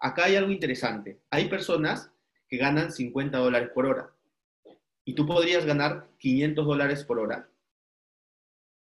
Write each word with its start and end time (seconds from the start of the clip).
Acá 0.00 0.24
hay 0.24 0.36
algo 0.36 0.50
interesante. 0.50 1.20
Hay 1.30 1.48
personas 1.48 2.10
que 2.48 2.56
ganan 2.56 2.90
50 2.90 3.38
dólares 3.38 3.70
por 3.74 3.86
hora 3.86 4.10
y 5.04 5.14
tú 5.14 5.26
podrías 5.26 5.66
ganar 5.66 6.08
500 6.18 6.66
dólares 6.66 7.04
por 7.04 7.18
hora. 7.18 7.48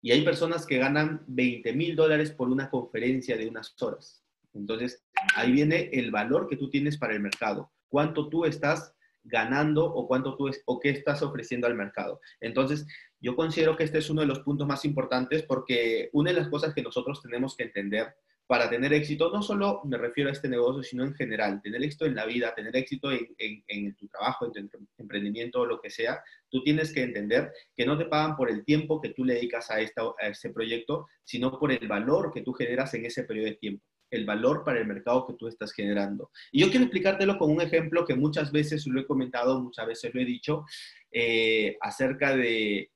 Y 0.02 0.12
hay 0.12 0.24
personas 0.24 0.66
que 0.66 0.78
ganan 0.78 1.24
20 1.28 1.74
mil 1.74 1.96
dólares 1.96 2.32
por 2.32 2.50
una 2.50 2.70
conferencia 2.70 3.36
de 3.36 3.50
unas 3.50 3.76
horas. 3.82 4.24
Entonces, 4.54 5.04
ahí 5.36 5.52
viene 5.52 5.90
el 5.92 6.10
valor 6.10 6.48
que 6.48 6.56
tú 6.56 6.70
tienes 6.70 6.98
para 6.98 7.14
el 7.14 7.20
mercado. 7.20 7.72
Cuánto 7.90 8.30
tú 8.30 8.46
estás 8.46 8.96
ganando 9.24 9.86
o 9.86 10.08
cuánto 10.08 10.36
tú 10.38 10.50
o 10.66 10.80
qué 10.80 10.90
estás 10.90 11.22
ofreciendo 11.22 11.68
al 11.68 11.76
mercado. 11.76 12.22
Entonces, 12.40 12.88
yo 13.20 13.36
considero 13.36 13.76
que 13.76 13.84
este 13.84 13.98
es 13.98 14.10
uno 14.10 14.22
de 14.22 14.28
los 14.28 14.40
puntos 14.40 14.66
más 14.66 14.86
importantes 14.86 15.44
porque 15.44 16.10
una 16.14 16.32
de 16.32 16.38
las 16.38 16.48
cosas 16.48 16.74
que 16.74 16.82
nosotros 16.82 17.22
tenemos 17.22 17.56
que 17.56 17.64
entender 17.64 18.16
para 18.50 18.68
tener 18.68 18.92
éxito, 18.94 19.30
no 19.32 19.44
solo 19.44 19.82
me 19.84 19.96
refiero 19.96 20.28
a 20.28 20.34
este 20.34 20.50
negocio, 20.50 20.82
sino 20.82 21.04
en 21.04 21.14
general, 21.14 21.62
tener 21.62 21.84
éxito 21.84 22.08
en 22.08 22.16
la 22.16 22.26
vida, 22.26 22.56
tener 22.56 22.76
éxito 22.76 23.12
en, 23.12 23.96
tu 23.96 24.08
trabajo, 24.08 24.52
en 24.56 24.68
tu 24.68 24.80
emprendimiento 24.98 25.68
lo 25.68 25.80
que 25.80 25.92
sea, 25.92 26.24
tú 26.50 26.64
tienes 26.64 26.92
que 26.92 27.04
entender 27.04 27.52
que 27.78 27.86
no 27.86 27.96
te 27.96 28.06
pagan 28.06 28.36
por 28.36 28.50
el 28.50 28.66
tiempo 28.66 29.00
que 29.00 29.10
tú 29.10 29.24
le 29.24 29.36
dedicas 29.36 29.70
a, 29.70 29.80
esta, 29.80 30.02
a 30.20 30.30
este 30.30 30.50
proyecto, 30.50 31.06
sino 31.24 31.60
por 31.60 31.72
el 31.72 31.88
valor 31.88 32.32
que 32.34 32.42
tú 32.42 32.52
generas 32.54 32.92
en 32.96 33.06
ese 33.06 33.24
periodo 33.24 33.50
de 33.50 33.56
tiempo 33.58 33.86
el 34.10 34.26
valor 34.26 34.64
para 34.64 34.80
el 34.80 34.88
mercado 34.88 35.28
que 35.28 35.36
tú 35.36 35.48
estás 35.48 35.72
generando. 35.72 36.32
Y 36.52 36.62
yo 36.62 36.72
quiero 36.72 36.86
explicártelo 36.86 37.38
con 37.38 37.52
un 37.52 37.62
ejemplo 37.62 38.04
que 38.04 38.16
muchas 38.16 38.52
veces 38.52 38.88
lo 38.88 39.00
he 39.00 39.06
comentado, 39.06 39.62
muchas 39.62 39.86
veces 39.86 40.12
lo 40.12 40.22
he 40.22 40.26
dicho, 40.26 40.66
eh, 41.12 41.78
acerca 41.82 42.36
de 42.36 42.90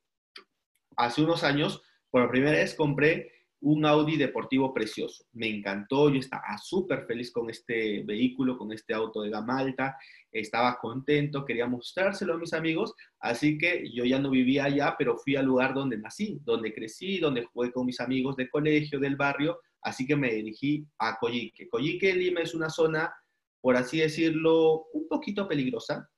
hace 0.98 1.22
unos 1.22 1.44
años, 1.44 1.84
por 2.10 2.28
primera 2.32 2.58
vez 2.58 2.74
compré 2.74 3.43
un 3.64 3.86
Audi 3.86 4.18
deportivo 4.18 4.74
precioso. 4.74 5.26
Me 5.32 5.48
encantó, 5.48 6.10
yo 6.10 6.20
estaba 6.20 6.58
súper 6.62 7.06
feliz 7.06 7.32
con 7.32 7.50
este 7.50 8.04
vehículo, 8.04 8.58
con 8.58 8.74
este 8.74 8.94
auto 8.94 9.22
de 9.22 9.30
gama 9.30 9.58
alta, 9.58 9.96
estaba 10.32 10.78
contento, 10.82 11.46
quería 11.46 11.66
mostrárselo 11.66 12.34
a 12.34 12.38
mis 12.38 12.54
amigos, 12.54 12.94
así 13.20 13.58
que 13.58 13.90
yo 13.94 14.04
ya 14.04 14.20
no 14.20 14.30
vivía 14.30 14.66
allá, 14.66 14.96
pero 14.98 15.18
fui 15.18 15.38
al 15.38 15.46
lugar 15.46 15.74
donde 15.74 15.98
nací, 15.98 16.40
donde 16.44 16.74
crecí, 16.74 17.20
donde 17.20 17.46
jugué 17.46 17.72
con 17.72 17.86
mis 17.86 18.02
amigos 18.02 18.36
de 18.36 18.50
colegio, 18.50 19.00
del 19.00 19.16
barrio, 19.16 19.58
así 19.82 20.06
que 20.06 20.18
me 20.18 20.34
dirigí 20.34 20.86
a 21.00 21.18
Coyique. 21.18 21.70
Coyique, 21.70 22.14
Lima, 22.14 22.42
es 22.42 22.54
una 22.54 22.70
zona, 22.70 23.14
por 23.62 23.78
así 23.78 24.00
decirlo, 24.00 24.88
un 24.94 25.08
poquito 25.08 25.48
peligrosa. 25.48 26.10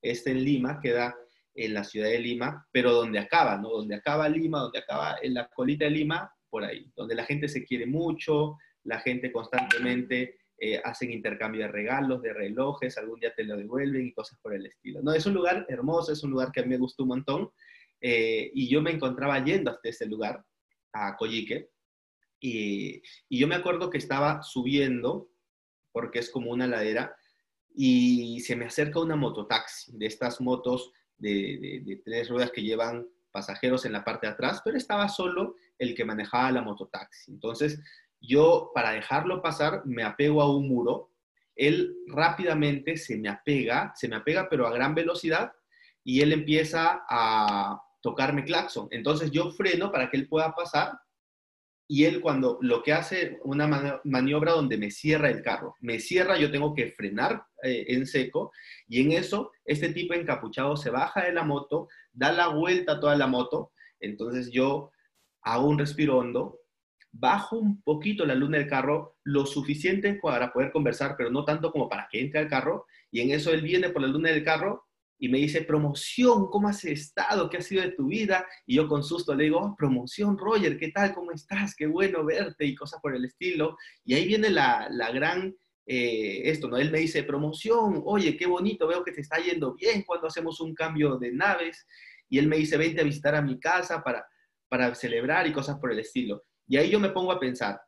Está 0.00 0.30
en 0.30 0.42
Lima, 0.42 0.80
queda 0.80 1.14
en 1.54 1.74
la 1.74 1.84
ciudad 1.84 2.08
de 2.08 2.18
Lima, 2.18 2.66
pero 2.72 2.92
donde 2.92 3.18
acaba, 3.18 3.58
¿no? 3.58 3.68
Donde 3.68 3.94
acaba 3.94 4.26
Lima, 4.26 4.60
donde 4.60 4.78
acaba 4.78 5.18
en 5.22 5.34
la 5.34 5.48
colita 5.48 5.84
de 5.84 5.90
Lima, 5.90 6.30
por 6.54 6.62
ahí, 6.62 6.88
donde 6.94 7.16
la 7.16 7.24
gente 7.24 7.48
se 7.48 7.64
quiere 7.64 7.84
mucho, 7.84 8.58
la 8.84 9.00
gente 9.00 9.32
constantemente 9.32 10.38
eh, 10.56 10.80
hacen 10.84 11.10
intercambio 11.10 11.62
de 11.62 11.66
regalos, 11.72 12.22
de 12.22 12.32
relojes, 12.32 12.96
algún 12.96 13.18
día 13.18 13.34
te 13.34 13.42
lo 13.42 13.56
devuelven 13.56 14.06
y 14.06 14.12
cosas 14.12 14.38
por 14.40 14.54
el 14.54 14.64
estilo. 14.64 15.02
No, 15.02 15.12
es 15.12 15.26
un 15.26 15.34
lugar 15.34 15.66
hermoso, 15.68 16.12
es 16.12 16.22
un 16.22 16.30
lugar 16.30 16.52
que 16.52 16.60
a 16.60 16.62
mí 16.62 16.68
me 16.68 16.78
gustó 16.78 17.02
un 17.02 17.08
montón 17.08 17.50
eh, 18.00 18.52
y 18.54 18.68
yo 18.68 18.80
me 18.82 18.92
encontraba 18.92 19.44
yendo 19.44 19.72
hasta 19.72 19.88
ese 19.88 20.06
lugar, 20.06 20.44
a 20.92 21.16
Coyique, 21.16 21.70
y, 22.38 23.02
yo 23.28 23.48
me 23.48 23.56
acuerdo 23.56 23.90
que 23.90 23.98
estaba 23.98 24.44
subiendo, 24.44 25.28
porque 25.90 26.20
es 26.20 26.30
como 26.30 26.52
una 26.52 26.68
ladera, 26.68 27.16
y 27.74 28.38
se 28.42 28.54
me 28.54 28.66
acerca 28.66 29.00
una 29.00 29.16
mototaxi, 29.16 29.90
de 29.98 30.06
estas 30.06 30.40
motos 30.40 30.92
de, 31.18 31.82
de, 31.84 31.96
tres 31.96 32.28
ruedas 32.28 32.52
que 32.52 32.62
llevan 32.62 33.08
pasajeros 33.32 33.86
en 33.86 33.92
la 33.92 34.04
parte 34.04 34.28
de 34.28 34.34
atrás, 34.34 34.62
pero 34.64 34.76
estaba 34.76 35.08
solo 35.08 35.56
el 35.78 35.94
que 35.94 36.04
manejaba 36.04 36.52
la 36.52 36.62
mototaxi. 36.62 37.32
Entonces, 37.32 37.80
yo 38.20 38.70
para 38.74 38.92
dejarlo 38.92 39.42
pasar 39.42 39.82
me 39.84 40.02
apego 40.02 40.42
a 40.42 40.54
un 40.54 40.68
muro, 40.68 41.10
él 41.56 41.96
rápidamente 42.08 42.96
se 42.96 43.16
me 43.16 43.28
apega, 43.28 43.92
se 43.94 44.08
me 44.08 44.16
apega 44.16 44.48
pero 44.48 44.66
a 44.66 44.72
gran 44.72 44.94
velocidad 44.94 45.52
y 46.02 46.20
él 46.20 46.32
empieza 46.32 47.04
a 47.08 47.80
tocarme 48.00 48.44
claxon. 48.44 48.88
Entonces 48.90 49.30
yo 49.30 49.50
freno 49.52 49.90
para 49.90 50.10
que 50.10 50.16
él 50.16 50.28
pueda 50.28 50.54
pasar 50.54 50.98
y 51.86 52.04
él 52.04 52.20
cuando 52.20 52.58
lo 52.62 52.82
que 52.82 52.92
hace 52.92 53.38
una 53.44 54.00
maniobra 54.04 54.52
donde 54.52 54.78
me 54.78 54.90
cierra 54.90 55.30
el 55.30 55.42
carro, 55.42 55.76
me 55.80 56.00
cierra, 56.00 56.38
yo 56.38 56.50
tengo 56.50 56.74
que 56.74 56.92
frenar 56.92 57.44
eh, 57.62 57.84
en 57.88 58.06
seco 58.06 58.52
y 58.88 59.02
en 59.02 59.12
eso 59.12 59.52
este 59.64 59.90
tipo 59.92 60.14
encapuchado 60.14 60.76
se 60.76 60.90
baja 60.90 61.24
de 61.24 61.32
la 61.32 61.44
moto, 61.44 61.88
da 62.12 62.32
la 62.32 62.48
vuelta 62.48 63.00
toda 63.00 63.16
la 63.16 63.26
moto, 63.26 63.72
entonces 64.00 64.50
yo 64.50 64.92
hago 65.44 65.68
un 65.68 65.78
respiro 65.78 66.18
hondo, 66.18 66.60
bajo 67.12 67.56
un 67.56 67.80
poquito 67.82 68.26
la 68.26 68.34
luz 68.34 68.50
del 68.50 68.66
carro, 68.66 69.18
lo 69.22 69.46
suficiente 69.46 70.18
para 70.20 70.52
poder 70.52 70.72
conversar, 70.72 71.14
pero 71.16 71.30
no 71.30 71.44
tanto 71.44 71.70
como 71.70 71.88
para 71.88 72.08
que 72.10 72.20
entre 72.20 72.40
al 72.40 72.48
carro, 72.48 72.86
y 73.10 73.20
en 73.20 73.30
eso 73.30 73.52
él 73.52 73.62
viene 73.62 73.90
por 73.90 74.02
la 74.02 74.08
luna 74.08 74.30
del 74.30 74.42
carro 74.42 74.86
y 75.18 75.28
me 75.28 75.38
dice, 75.38 75.62
promoción, 75.62 76.48
¿cómo 76.50 76.68
has 76.68 76.84
estado? 76.84 77.48
¿Qué 77.48 77.58
ha 77.58 77.62
sido 77.62 77.82
de 77.82 77.92
tu 77.92 78.08
vida? 78.08 78.46
Y 78.66 78.74
yo 78.76 78.88
con 78.88 79.04
susto 79.04 79.34
le 79.34 79.44
digo, 79.44 79.58
oh, 79.60 79.76
promoción, 79.76 80.36
Roger, 80.36 80.76
¿qué 80.76 80.88
tal? 80.88 81.14
¿Cómo 81.14 81.30
estás? 81.30 81.76
Qué 81.76 81.86
bueno 81.86 82.24
verte 82.24 82.64
y 82.64 82.74
cosas 82.74 83.00
por 83.00 83.14
el 83.14 83.24
estilo. 83.24 83.76
Y 84.04 84.14
ahí 84.14 84.26
viene 84.26 84.50
la, 84.50 84.88
gran, 85.14 85.54
eh, 85.86 86.42
esto, 86.44 86.68
¿no? 86.68 86.76
Él 86.76 86.90
me 86.90 86.98
dice, 86.98 87.22
promoción, 87.22 88.02
oye, 88.04 88.36
qué 88.36 88.46
bonito, 88.46 88.88
veo 88.88 89.04
que 89.04 89.12
te 89.12 89.20
está 89.20 89.38
yendo 89.38 89.74
bien 89.74 90.02
cuando 90.02 90.26
hacemos 90.26 90.60
un 90.60 90.74
cambio 90.74 91.16
de 91.16 91.30
naves. 91.30 91.86
Y 92.28 92.38
él 92.38 92.48
me 92.48 92.56
dice, 92.56 92.76
vente 92.76 93.00
a 93.00 93.04
visitar 93.04 93.36
a 93.36 93.42
mi 93.42 93.60
casa 93.60 94.02
para, 94.02 94.26
para 94.68 94.94
celebrar 94.94 95.46
y 95.46 95.52
cosas 95.52 95.78
por 95.78 95.92
el 95.92 95.98
estilo. 95.98 96.44
Y 96.66 96.76
ahí 96.76 96.90
yo 96.90 97.00
me 97.00 97.10
pongo 97.10 97.32
a 97.32 97.40
pensar, 97.40 97.80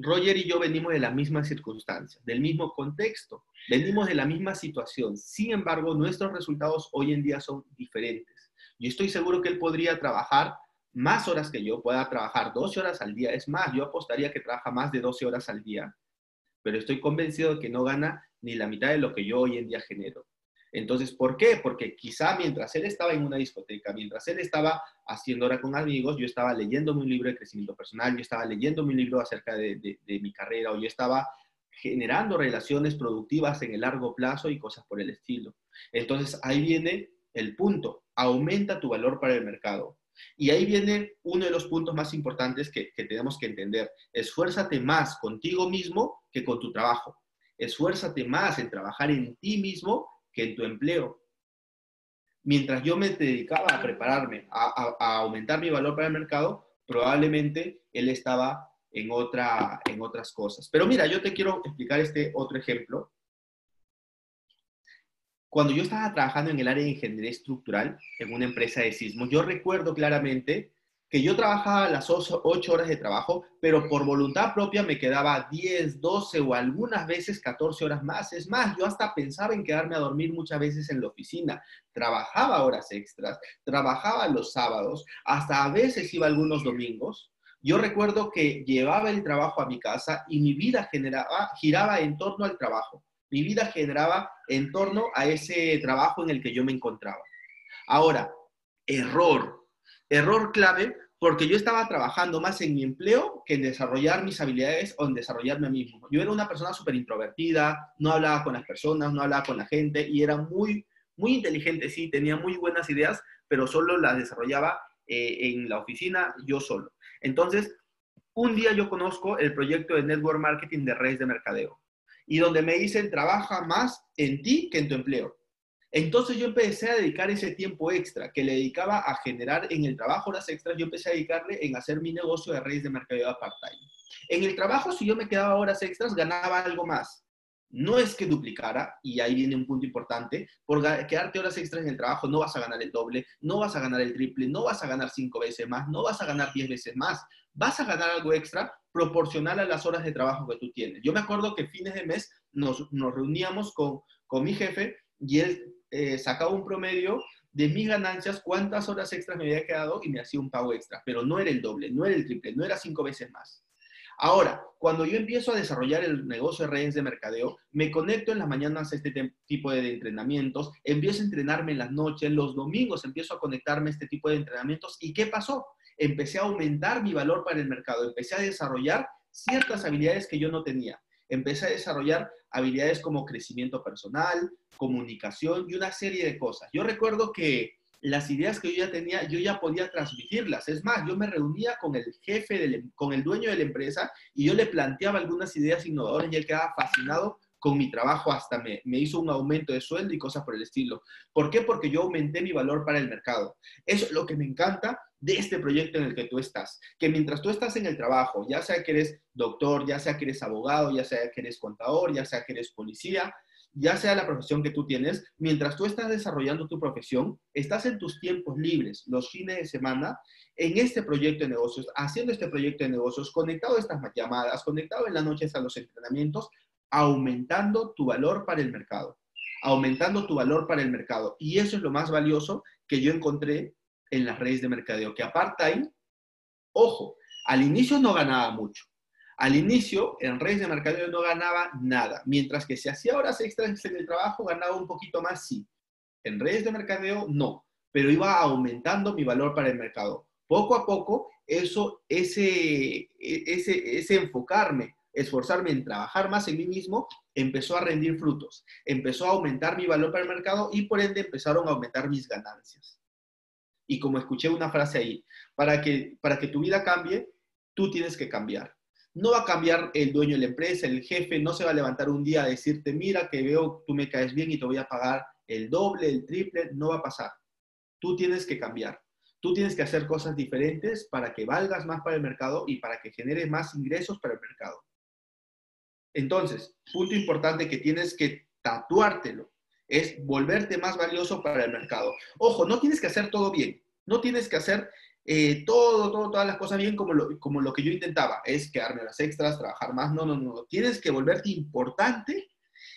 Roger 0.00 0.36
y 0.36 0.48
yo 0.48 0.60
venimos 0.60 0.92
de 0.92 1.00
las 1.00 1.14
mismas 1.14 1.48
circunstancias, 1.48 2.24
del 2.24 2.40
mismo 2.40 2.72
contexto, 2.72 3.44
venimos 3.68 4.06
de 4.06 4.14
la 4.14 4.26
misma 4.26 4.54
situación. 4.54 5.16
Sin 5.16 5.50
embargo, 5.50 5.94
nuestros 5.94 6.32
resultados 6.32 6.88
hoy 6.92 7.12
en 7.12 7.22
día 7.22 7.40
son 7.40 7.64
diferentes. 7.76 8.52
Yo 8.78 8.88
estoy 8.88 9.08
seguro 9.08 9.42
que 9.42 9.48
él 9.48 9.58
podría 9.58 9.98
trabajar 9.98 10.54
más 10.92 11.26
horas 11.26 11.50
que 11.50 11.64
yo, 11.64 11.82
pueda 11.82 12.08
trabajar 12.08 12.52
12 12.54 12.80
horas 12.80 13.02
al 13.02 13.14
día. 13.14 13.32
Es 13.32 13.48
más, 13.48 13.72
yo 13.74 13.84
apostaría 13.84 14.32
que 14.32 14.40
trabaja 14.40 14.70
más 14.70 14.92
de 14.92 15.00
12 15.00 15.26
horas 15.26 15.48
al 15.48 15.62
día, 15.64 15.92
pero 16.62 16.78
estoy 16.78 17.00
convencido 17.00 17.54
de 17.54 17.60
que 17.60 17.68
no 17.68 17.82
gana 17.82 18.24
ni 18.40 18.54
la 18.54 18.68
mitad 18.68 18.90
de 18.90 18.98
lo 18.98 19.14
que 19.14 19.24
yo 19.24 19.40
hoy 19.40 19.58
en 19.58 19.66
día 19.66 19.80
genero. 19.80 20.26
Entonces, 20.72 21.12
¿por 21.12 21.36
qué? 21.36 21.60
Porque 21.62 21.96
quizá 21.96 22.36
mientras 22.36 22.74
él 22.76 22.84
estaba 22.84 23.12
en 23.12 23.24
una 23.24 23.36
discoteca, 23.36 23.92
mientras 23.92 24.26
él 24.28 24.38
estaba 24.38 24.82
haciendo 25.06 25.46
hora 25.46 25.60
con 25.60 25.74
amigos, 25.74 26.16
yo 26.18 26.26
estaba 26.26 26.52
leyendo 26.52 26.92
un 26.92 27.08
libro 27.08 27.30
de 27.30 27.36
crecimiento 27.36 27.74
personal, 27.74 28.14
yo 28.14 28.20
estaba 28.20 28.44
leyendo 28.44 28.82
un 28.82 28.94
libro 28.94 29.20
acerca 29.20 29.56
de, 29.56 29.98
mi 30.06 30.32
carrera, 30.32 30.72
o 30.72 30.76
yo 30.76 30.86
estaba 30.86 31.26
generando 31.70 32.36
relaciones 32.36 32.96
productivas 32.96 33.62
en 33.62 33.74
el 33.74 33.80
largo 33.80 34.14
plazo 34.14 34.50
y 34.50 34.58
cosas 34.58 34.84
por 34.86 35.00
el 35.00 35.10
estilo. 35.10 35.54
Entonces, 35.92 36.38
ahí 36.42 36.60
viene 36.60 37.10
el 37.32 37.56
punto, 37.56 38.04
aumenta 38.16 38.80
tu 38.80 38.90
valor 38.90 39.20
para 39.20 39.34
el 39.34 39.44
mercado. 39.44 39.98
Y 40.36 40.50
ahí 40.50 40.66
viene 40.66 41.12
uno 41.22 41.44
de 41.44 41.50
los 41.52 41.66
puntos 41.66 41.94
más 41.94 42.12
importantes 42.12 42.72
que, 42.72 42.90
que 42.92 43.04
tenemos 43.04 43.38
que 43.38 43.46
entender. 43.46 43.88
Esfuérzate 44.12 44.80
más 44.80 45.16
contigo 45.20 45.70
mismo 45.70 46.24
que 46.32 46.44
con 46.44 46.58
tu 46.58 46.72
trabajo. 46.72 47.16
Esfuérzate 47.56 48.24
más 48.24 48.58
en 48.58 48.68
trabajar 48.68 49.12
en 49.12 49.36
ti 49.36 49.58
mismo 49.58 50.08
en 50.42 50.56
tu 50.56 50.64
empleo. 50.64 51.22
Mientras 52.44 52.82
yo 52.82 52.96
me 52.96 53.10
dedicaba 53.10 53.66
a 53.74 53.82
prepararme, 53.82 54.46
a, 54.50 54.96
aumentar 55.18 55.60
mi 55.60 55.70
valor 55.70 55.94
para 55.94 56.06
el 56.06 56.12
mercado, 56.12 56.76
probablemente 56.86 57.82
él 57.92 58.08
estaba 58.08 58.70
en, 58.90 59.10
otra, 59.10 59.80
en 59.84 60.00
otras 60.00 60.32
cosas. 60.32 60.68
Pero 60.70 60.86
mira, 60.86 61.06
yo 61.06 61.20
te 61.20 61.32
quiero 61.32 61.60
explicar 61.64 62.00
este 62.00 62.32
otro 62.34 62.58
ejemplo. 62.58 63.12
Cuando 65.50 65.72
yo 65.72 65.82
estaba 65.82 66.12
trabajando 66.14 66.50
en 66.50 66.60
el 66.60 66.68
área 66.68 66.84
de 66.84 66.90
ingeniería 66.90 67.30
estructural 67.30 67.98
en 68.18 68.32
una 68.32 68.44
empresa 68.44 68.82
de 68.82 68.92
sismos, 68.92 69.28
yo 69.30 69.42
recuerdo 69.42 69.94
claramente 69.94 70.72
que 71.10 71.22
yo 71.22 71.34
trabajaba 71.34 71.88
las 71.88 72.10
8 72.10 72.42
horas 72.72 72.88
de 72.88 72.96
trabajo, 72.96 73.46
pero 73.60 73.88
por 73.88 74.04
voluntad 74.04 74.52
propia 74.52 74.82
me 74.82 74.98
quedaba 74.98 75.48
10, 75.50 76.00
12 76.00 76.40
o 76.40 76.54
algunas 76.54 77.06
veces 77.06 77.40
14 77.40 77.84
horas 77.84 78.02
más. 78.02 78.32
Es 78.32 78.48
más, 78.48 78.76
yo 78.76 78.84
hasta 78.84 79.14
pensaba 79.14 79.54
en 79.54 79.64
quedarme 79.64 79.96
a 79.96 80.00
dormir 80.00 80.32
muchas 80.32 80.60
veces 80.60 80.90
en 80.90 81.00
la 81.00 81.08
oficina. 81.08 81.62
Trabajaba 81.92 82.62
horas 82.62 82.92
extras, 82.92 83.38
trabajaba 83.64 84.28
los 84.28 84.52
sábados, 84.52 85.04
hasta 85.24 85.64
a 85.64 85.70
veces 85.70 86.12
iba 86.12 86.26
algunos 86.26 86.62
domingos. 86.62 87.32
Yo 87.60 87.78
recuerdo 87.78 88.30
que 88.30 88.62
llevaba 88.64 89.10
el 89.10 89.24
trabajo 89.24 89.62
a 89.62 89.66
mi 89.66 89.80
casa 89.80 90.24
y 90.28 90.40
mi 90.40 90.52
vida 90.54 90.88
generaba, 90.92 91.50
giraba 91.60 92.00
en 92.00 92.16
torno 92.18 92.44
al 92.44 92.58
trabajo. 92.58 93.02
Mi 93.30 93.42
vida 93.42 93.66
generaba 93.66 94.30
en 94.46 94.70
torno 94.70 95.06
a 95.14 95.26
ese 95.26 95.78
trabajo 95.82 96.22
en 96.22 96.30
el 96.30 96.42
que 96.42 96.52
yo 96.52 96.64
me 96.64 96.72
encontraba. 96.72 97.20
Ahora, 97.86 98.30
error, 98.86 99.57
Error 100.08 100.52
clave 100.52 100.96
porque 101.18 101.48
yo 101.48 101.56
estaba 101.56 101.86
trabajando 101.88 102.40
más 102.40 102.60
en 102.60 102.74
mi 102.74 102.84
empleo 102.84 103.42
que 103.44 103.54
en 103.54 103.62
desarrollar 103.62 104.24
mis 104.24 104.40
habilidades 104.40 104.94
o 104.98 105.06
en 105.06 105.14
desarrollarme 105.14 105.66
a 105.66 105.70
mí 105.70 105.84
mismo. 105.84 106.06
Yo 106.10 106.22
era 106.22 106.30
una 106.30 106.46
persona 106.46 106.72
súper 106.72 106.94
introvertida, 106.94 107.92
no 107.98 108.12
hablaba 108.12 108.44
con 108.44 108.52
las 108.52 108.64
personas, 108.64 109.12
no 109.12 109.22
hablaba 109.22 109.42
con 109.42 109.56
la 109.56 109.66
gente 109.66 110.06
y 110.08 110.22
era 110.22 110.36
muy, 110.36 110.86
muy 111.16 111.34
inteligente, 111.34 111.90
sí, 111.90 112.08
tenía 112.08 112.36
muy 112.36 112.56
buenas 112.56 112.88
ideas, 112.88 113.20
pero 113.48 113.66
solo 113.66 113.98
las 113.98 114.16
desarrollaba 114.16 114.80
eh, 115.06 115.50
en 115.54 115.68
la 115.68 115.78
oficina 115.78 116.34
yo 116.46 116.60
solo. 116.60 116.92
Entonces, 117.20 117.74
un 118.34 118.54
día 118.54 118.72
yo 118.72 118.88
conozco 118.88 119.38
el 119.38 119.52
proyecto 119.54 119.94
de 119.94 120.04
Network 120.04 120.38
Marketing 120.38 120.84
de 120.84 120.94
redes 120.94 121.18
de 121.18 121.26
mercadeo 121.26 121.80
y 122.26 122.38
donde 122.38 122.62
me 122.62 122.74
dicen, 122.74 123.10
trabaja 123.10 123.62
más 123.62 124.04
en 124.16 124.42
ti 124.42 124.68
que 124.70 124.78
en 124.78 124.88
tu 124.88 124.94
empleo. 124.94 125.37
Entonces 125.90 126.36
yo 126.36 126.46
empecé 126.46 126.90
a 126.90 126.96
dedicar 126.96 127.30
ese 127.30 127.52
tiempo 127.52 127.90
extra 127.90 128.30
que 128.30 128.44
le 128.44 128.52
dedicaba 128.52 128.98
a 128.98 129.16
generar 129.24 129.66
en 129.70 129.84
el 129.86 129.96
trabajo 129.96 130.30
horas 130.30 130.48
extras, 130.48 130.76
yo 130.76 130.84
empecé 130.84 131.08
a 131.08 131.12
dedicarle 131.12 131.58
en 131.64 131.76
hacer 131.76 132.00
mi 132.00 132.12
negocio 132.12 132.52
de 132.52 132.60
redes 132.60 132.82
de 132.82 132.90
mercadeo 132.90 133.36
part-time. 133.40 133.80
En 134.28 134.44
el 134.44 134.54
trabajo, 134.54 134.92
si 134.92 135.06
yo 135.06 135.16
me 135.16 135.28
quedaba 135.28 135.56
horas 135.56 135.82
extras, 135.82 136.14
ganaba 136.14 136.60
algo 136.60 136.86
más. 136.86 137.24
No 137.70 137.98
es 137.98 138.14
que 138.14 138.26
duplicara, 138.26 138.94
y 139.02 139.20
ahí 139.20 139.34
viene 139.34 139.54
un 139.54 139.66
punto 139.66 139.86
importante, 139.86 140.48
por 140.64 140.82
quedarte 141.06 141.38
horas 141.38 141.56
extras 141.58 141.82
en 141.82 141.90
el 141.90 141.96
trabajo 141.96 142.26
no 142.26 142.38
vas 142.40 142.56
a 142.56 142.60
ganar 142.60 142.82
el 142.82 142.90
doble, 142.90 143.26
no 143.40 143.58
vas 143.58 143.76
a 143.76 143.80
ganar 143.80 144.00
el 144.00 144.14
triple, 144.14 144.48
no 144.48 144.64
vas 144.64 144.82
a 144.82 144.86
ganar 144.86 145.10
cinco 145.10 145.40
veces 145.40 145.68
más, 145.68 145.86
no 145.88 146.02
vas 146.02 146.20
a 146.22 146.26
ganar 146.26 146.50
diez 146.54 146.68
veces 146.68 146.96
más, 146.96 147.22
vas 147.52 147.78
a 147.80 147.84
ganar 147.84 148.10
algo 148.10 148.32
extra 148.32 148.72
proporcional 148.90 149.58
a 149.58 149.64
las 149.64 149.84
horas 149.84 150.02
de 150.04 150.12
trabajo 150.12 150.46
que 150.48 150.56
tú 150.56 150.72
tienes. 150.72 151.02
Yo 151.02 151.12
me 151.12 151.20
acuerdo 151.20 151.54
que 151.54 151.68
fines 151.68 151.94
de 151.94 152.06
mes 152.06 152.30
nos, 152.52 152.88
reuníamos 152.90 153.72
con, 153.74 154.00
con 154.26 154.44
mi 154.44 154.54
jefe 154.54 154.96
y 155.20 155.40
él 155.40 155.77
eh, 155.90 156.18
sacaba 156.18 156.50
un 156.50 156.64
promedio 156.64 157.22
de 157.52 157.68
mis 157.68 157.88
ganancias, 157.88 158.40
cuántas 158.44 158.88
horas 158.88 159.12
extras 159.12 159.36
me 159.38 159.44
había 159.44 159.66
quedado 159.66 160.00
y 160.04 160.10
me 160.10 160.20
hacía 160.20 160.40
un 160.40 160.50
pago 160.50 160.72
extra, 160.72 161.02
pero 161.04 161.24
no 161.24 161.38
era 161.38 161.50
el 161.50 161.62
doble, 161.62 161.90
no 161.90 162.04
era 162.04 162.14
el 162.14 162.26
triple, 162.26 162.54
no 162.54 162.64
era 162.64 162.76
cinco 162.76 163.02
veces 163.02 163.30
más. 163.30 163.64
Ahora, 164.20 164.64
cuando 164.78 165.06
yo 165.06 165.16
empiezo 165.16 165.52
a 165.52 165.56
desarrollar 165.56 166.02
el 166.04 166.26
negocio 166.26 166.64
de 166.64 166.72
redes 166.72 166.94
de 166.94 167.02
mercadeo, 167.02 167.56
me 167.70 167.90
conecto 167.90 168.32
en 168.32 168.40
las 168.40 168.48
mañanas 168.48 168.92
a 168.92 168.96
este 168.96 169.32
tipo 169.46 169.70
de 169.70 169.94
entrenamientos, 169.94 170.72
empiezo 170.82 171.22
a 171.22 171.26
entrenarme 171.26 171.72
en 171.72 171.78
las 171.78 171.92
noches, 171.92 172.30
los 172.30 172.56
domingos 172.56 173.04
empiezo 173.04 173.34
a 173.34 173.38
conectarme 173.38 173.90
a 173.90 173.92
este 173.92 174.08
tipo 174.08 174.28
de 174.28 174.36
entrenamientos. 174.36 174.96
¿Y 175.00 175.12
qué 175.12 175.26
pasó? 175.26 175.66
Empecé 175.96 176.38
a 176.38 176.42
aumentar 176.42 177.02
mi 177.02 177.14
valor 177.14 177.44
para 177.44 177.60
el 177.60 177.68
mercado, 177.68 178.08
empecé 178.08 178.34
a 178.34 178.40
desarrollar 178.40 179.08
ciertas 179.30 179.84
habilidades 179.84 180.26
que 180.26 180.38
yo 180.38 180.50
no 180.50 180.64
tenía 180.64 181.00
empecé 181.28 181.66
a 181.66 181.70
desarrollar 181.70 182.30
habilidades 182.50 183.00
como 183.00 183.24
crecimiento 183.24 183.82
personal, 183.82 184.50
comunicación 184.76 185.66
y 185.68 185.74
una 185.74 185.92
serie 185.92 186.24
de 186.24 186.38
cosas. 186.38 186.68
Yo 186.72 186.82
recuerdo 186.82 187.32
que 187.32 187.72
las 188.00 188.30
ideas 188.30 188.60
que 188.60 188.74
yo 188.74 188.84
ya 188.84 188.92
tenía, 188.92 189.26
yo 189.26 189.38
ya 189.38 189.58
podía 189.58 189.90
transmitirlas. 189.90 190.68
Es 190.68 190.84
más, 190.84 191.06
yo 191.06 191.16
me 191.16 191.26
reunía 191.26 191.76
con 191.80 191.96
el 191.96 192.04
jefe, 192.22 192.84
con 192.94 193.12
el 193.12 193.24
dueño 193.24 193.50
de 193.50 193.56
la 193.56 193.62
empresa 193.62 194.10
y 194.34 194.46
yo 194.46 194.54
le 194.54 194.66
planteaba 194.66 195.18
algunas 195.18 195.54
ideas 195.56 195.84
innovadoras 195.84 196.32
y 196.32 196.36
él 196.36 196.46
quedaba 196.46 196.74
fascinado 196.76 197.40
con 197.58 197.76
mi 197.76 197.90
trabajo, 197.90 198.32
hasta 198.32 198.58
me, 198.58 198.80
me 198.84 198.98
hizo 198.98 199.20
un 199.20 199.30
aumento 199.30 199.72
de 199.72 199.80
sueldo 199.80 200.14
y 200.14 200.18
cosas 200.18 200.44
por 200.44 200.54
el 200.54 200.62
estilo. 200.62 201.02
¿Por 201.32 201.50
qué? 201.50 201.62
Porque 201.62 201.90
yo 201.90 202.02
aumenté 202.02 202.40
mi 202.40 202.52
valor 202.52 202.84
para 202.84 202.98
el 202.98 203.08
mercado. 203.08 203.56
Eso 203.84 204.06
es 204.06 204.12
lo 204.12 204.26
que 204.26 204.36
me 204.36 204.44
encanta 204.44 205.00
de 205.20 205.34
este 205.34 205.58
proyecto 205.58 205.98
en 205.98 206.04
el 206.04 206.14
que 206.14 206.24
tú 206.24 206.38
estás. 206.38 206.80
Que 206.98 207.08
mientras 207.08 207.42
tú 207.42 207.50
estás 207.50 207.76
en 207.76 207.86
el 207.86 207.96
trabajo, 207.96 208.46
ya 208.48 208.62
sea 208.62 208.82
que 208.82 208.92
eres 208.92 209.20
doctor, 209.32 209.86
ya 209.86 209.98
sea 209.98 210.16
que 210.16 210.24
eres 210.24 210.42
abogado, 210.42 210.94
ya 210.94 211.04
sea 211.04 211.30
que 211.34 211.40
eres 211.40 211.58
contador, 211.58 212.14
ya 212.14 212.24
sea 212.24 212.44
que 212.44 212.52
eres 212.52 212.72
policía, 212.72 213.34
ya 213.72 213.96
sea 213.96 214.14
la 214.14 214.26
profesión 214.26 214.62
que 214.62 214.70
tú 214.70 214.86
tienes, 214.86 215.24
mientras 215.38 215.76
tú 215.76 215.86
estás 215.86 216.08
desarrollando 216.08 216.66
tu 216.66 216.80
profesión, 216.80 217.38
estás 217.54 217.86
en 217.86 217.98
tus 217.98 218.18
tiempos 218.18 218.56
libres, 218.58 219.04
los 219.06 219.30
fines 219.30 219.56
de 219.56 219.64
semana, 219.66 220.18
en 220.56 220.78
este 220.78 221.02
proyecto 221.02 221.44
de 221.44 221.50
negocios, 221.50 221.86
haciendo 221.94 222.32
este 222.32 222.48
proyecto 222.48 222.84
de 222.84 222.90
negocios, 222.90 223.30
conectado 223.30 223.76
a 223.76 223.80
estas 223.80 224.00
llamadas, 224.14 224.64
conectado 224.64 225.06
en 225.06 225.14
las 225.14 225.24
noches 225.24 225.54
a 225.54 225.60
los 225.60 225.76
entrenamientos, 225.76 226.48
aumentando 226.90 227.92
tu 227.94 228.06
valor 228.06 228.44
para 228.44 228.60
el 228.60 228.72
mercado, 228.72 229.18
aumentando 229.62 230.26
tu 230.26 230.34
valor 230.34 230.66
para 230.66 230.82
el 230.82 230.90
mercado. 230.90 231.36
Y 231.38 231.58
eso 231.58 231.76
es 231.76 231.82
lo 231.82 231.90
más 231.90 232.10
valioso 232.10 232.64
que 232.86 233.00
yo 233.00 233.12
encontré 233.12 233.74
en 234.10 234.24
las 234.24 234.38
redes 234.38 234.62
de 234.62 234.68
mercadeo, 234.68 235.14
que 235.14 235.22
apartheid, 235.22 235.84
ojo, 236.72 237.16
al 237.46 237.62
inicio 237.62 237.98
no 237.98 238.14
ganaba 238.14 238.50
mucho. 238.52 238.84
Al 239.36 239.54
inicio, 239.54 240.16
en 240.20 240.40
redes 240.40 240.60
de 240.60 240.66
mercadeo 240.66 241.08
no 241.08 241.22
ganaba 241.22 241.70
nada, 241.80 242.22
mientras 242.26 242.66
que 242.66 242.76
si 242.76 242.88
hacía 242.88 243.16
horas 243.16 243.40
extras 243.40 243.84
en 243.84 243.96
el 243.96 244.06
trabajo, 244.06 244.44
ganaba 244.44 244.74
un 244.74 244.86
poquito 244.86 245.22
más, 245.22 245.46
sí. 245.46 245.66
En 246.24 246.40
redes 246.40 246.64
de 246.64 246.72
mercadeo, 246.72 247.26
no, 247.28 247.64
pero 247.92 248.10
iba 248.10 248.38
aumentando 248.38 249.14
mi 249.14 249.24
valor 249.24 249.54
para 249.54 249.68
el 249.68 249.78
mercado. 249.78 250.26
Poco 250.46 250.74
a 250.74 250.84
poco, 250.84 251.30
eso, 251.46 252.02
ese, 252.08 253.10
ese, 253.18 253.98
ese 253.98 254.14
enfocarme, 254.16 254.96
esforzarme 255.20 255.70
en 255.70 255.84
trabajar 255.84 256.30
más 256.30 256.46
en 256.48 256.56
mí 256.56 256.66
mismo, 256.66 257.08
empezó 257.34 257.76
a 257.76 257.80
rendir 257.80 258.18
frutos, 258.18 258.64
empezó 258.84 259.26
a 259.26 259.30
aumentar 259.30 259.76
mi 259.76 259.86
valor 259.86 260.12
para 260.12 260.22
el 260.22 260.28
mercado 260.28 260.70
y 260.72 260.82
por 260.82 261.00
ende 261.00 261.20
empezaron 261.20 261.66
a 261.68 261.72
aumentar 261.72 262.08
mis 262.08 262.28
ganancias. 262.28 263.00
Y 263.86 263.98
como 263.98 264.18
escuché 264.18 264.48
una 264.48 264.70
frase 264.70 264.98
ahí, 264.98 265.24
para 265.54 265.80
que, 265.80 266.18
para 266.20 266.38
que 266.38 266.48
tu 266.48 266.60
vida 266.60 266.84
cambie, 266.84 267.30
tú 267.74 267.90
tienes 267.90 268.16
que 268.16 268.28
cambiar. 268.28 268.74
No 269.14 269.32
va 269.32 269.40
a 269.40 269.44
cambiar 269.44 269.90
el 269.94 270.12
dueño 270.12 270.34
de 270.34 270.40
la 270.40 270.46
empresa, 270.46 270.86
el 270.86 271.02
jefe, 271.02 271.38
no 271.38 271.52
se 271.52 271.64
va 271.64 271.70
a 271.70 271.74
levantar 271.74 272.08
un 272.08 272.22
día 272.22 272.44
a 272.44 272.48
decirte, 272.48 272.92
mira 272.92 273.28
que 273.30 273.42
veo, 273.42 273.82
tú 273.86 273.94
me 273.94 274.08
caes 274.08 274.34
bien 274.34 274.50
y 274.50 274.58
te 274.58 274.66
voy 274.66 274.76
a 274.76 274.86
pagar 274.86 275.26
el 275.46 275.70
doble, 275.70 276.08
el 276.08 276.26
triple, 276.26 276.70
no 276.74 276.90
va 276.90 276.96
a 276.96 277.02
pasar. 277.02 277.30
Tú 277.98 278.14
tienes 278.14 278.46
que 278.46 278.58
cambiar. 278.58 279.00
Tú 279.40 279.54
tienes 279.54 279.74
que 279.74 279.82
hacer 279.82 280.06
cosas 280.06 280.36
diferentes 280.36 281.08
para 281.10 281.32
que 281.32 281.44
valgas 281.44 281.86
más 281.86 282.00
para 282.02 282.16
el 282.16 282.22
mercado 282.22 282.64
y 282.66 282.76
para 282.76 283.00
que 283.00 283.12
generes 283.12 283.48
más 283.48 283.74
ingresos 283.74 284.18
para 284.20 284.34
el 284.34 284.40
mercado. 284.40 284.77
Entonces, 286.18 286.74
punto 286.92 287.14
importante 287.14 287.68
que 287.68 287.78
tienes 287.78 288.16
que 288.16 288.48
tatuártelo 288.60 289.52
es 289.86 290.16
volverte 290.26 290.76
más 290.76 290.96
valioso 290.96 291.40
para 291.40 291.64
el 291.64 291.70
mercado. 291.70 292.12
Ojo, 292.38 292.66
no 292.66 292.80
tienes 292.80 293.00
que 293.00 293.06
hacer 293.06 293.30
todo 293.30 293.52
bien, 293.52 293.80
no 294.04 294.20
tienes 294.20 294.48
que 294.48 294.56
hacer 294.56 294.90
eh, 295.24 295.62
todo, 295.64 296.10
todo, 296.10 296.32
todas 296.32 296.46
las 296.46 296.56
cosas 296.56 296.78
bien 296.78 296.96
como 296.96 297.12
lo, 297.14 297.72
que 297.72 297.82
yo 297.84 297.92
intentaba, 297.92 298.42
es 298.44 298.72
quedarme 298.72 299.04
las 299.04 299.20
extras, 299.20 299.60
trabajar 299.60 299.94
más, 299.94 300.12
no, 300.12 300.26
no, 300.26 300.36
no, 300.36 300.64
tienes 300.64 301.00
que 301.00 301.12
volverte 301.12 301.50
importante 301.50 302.48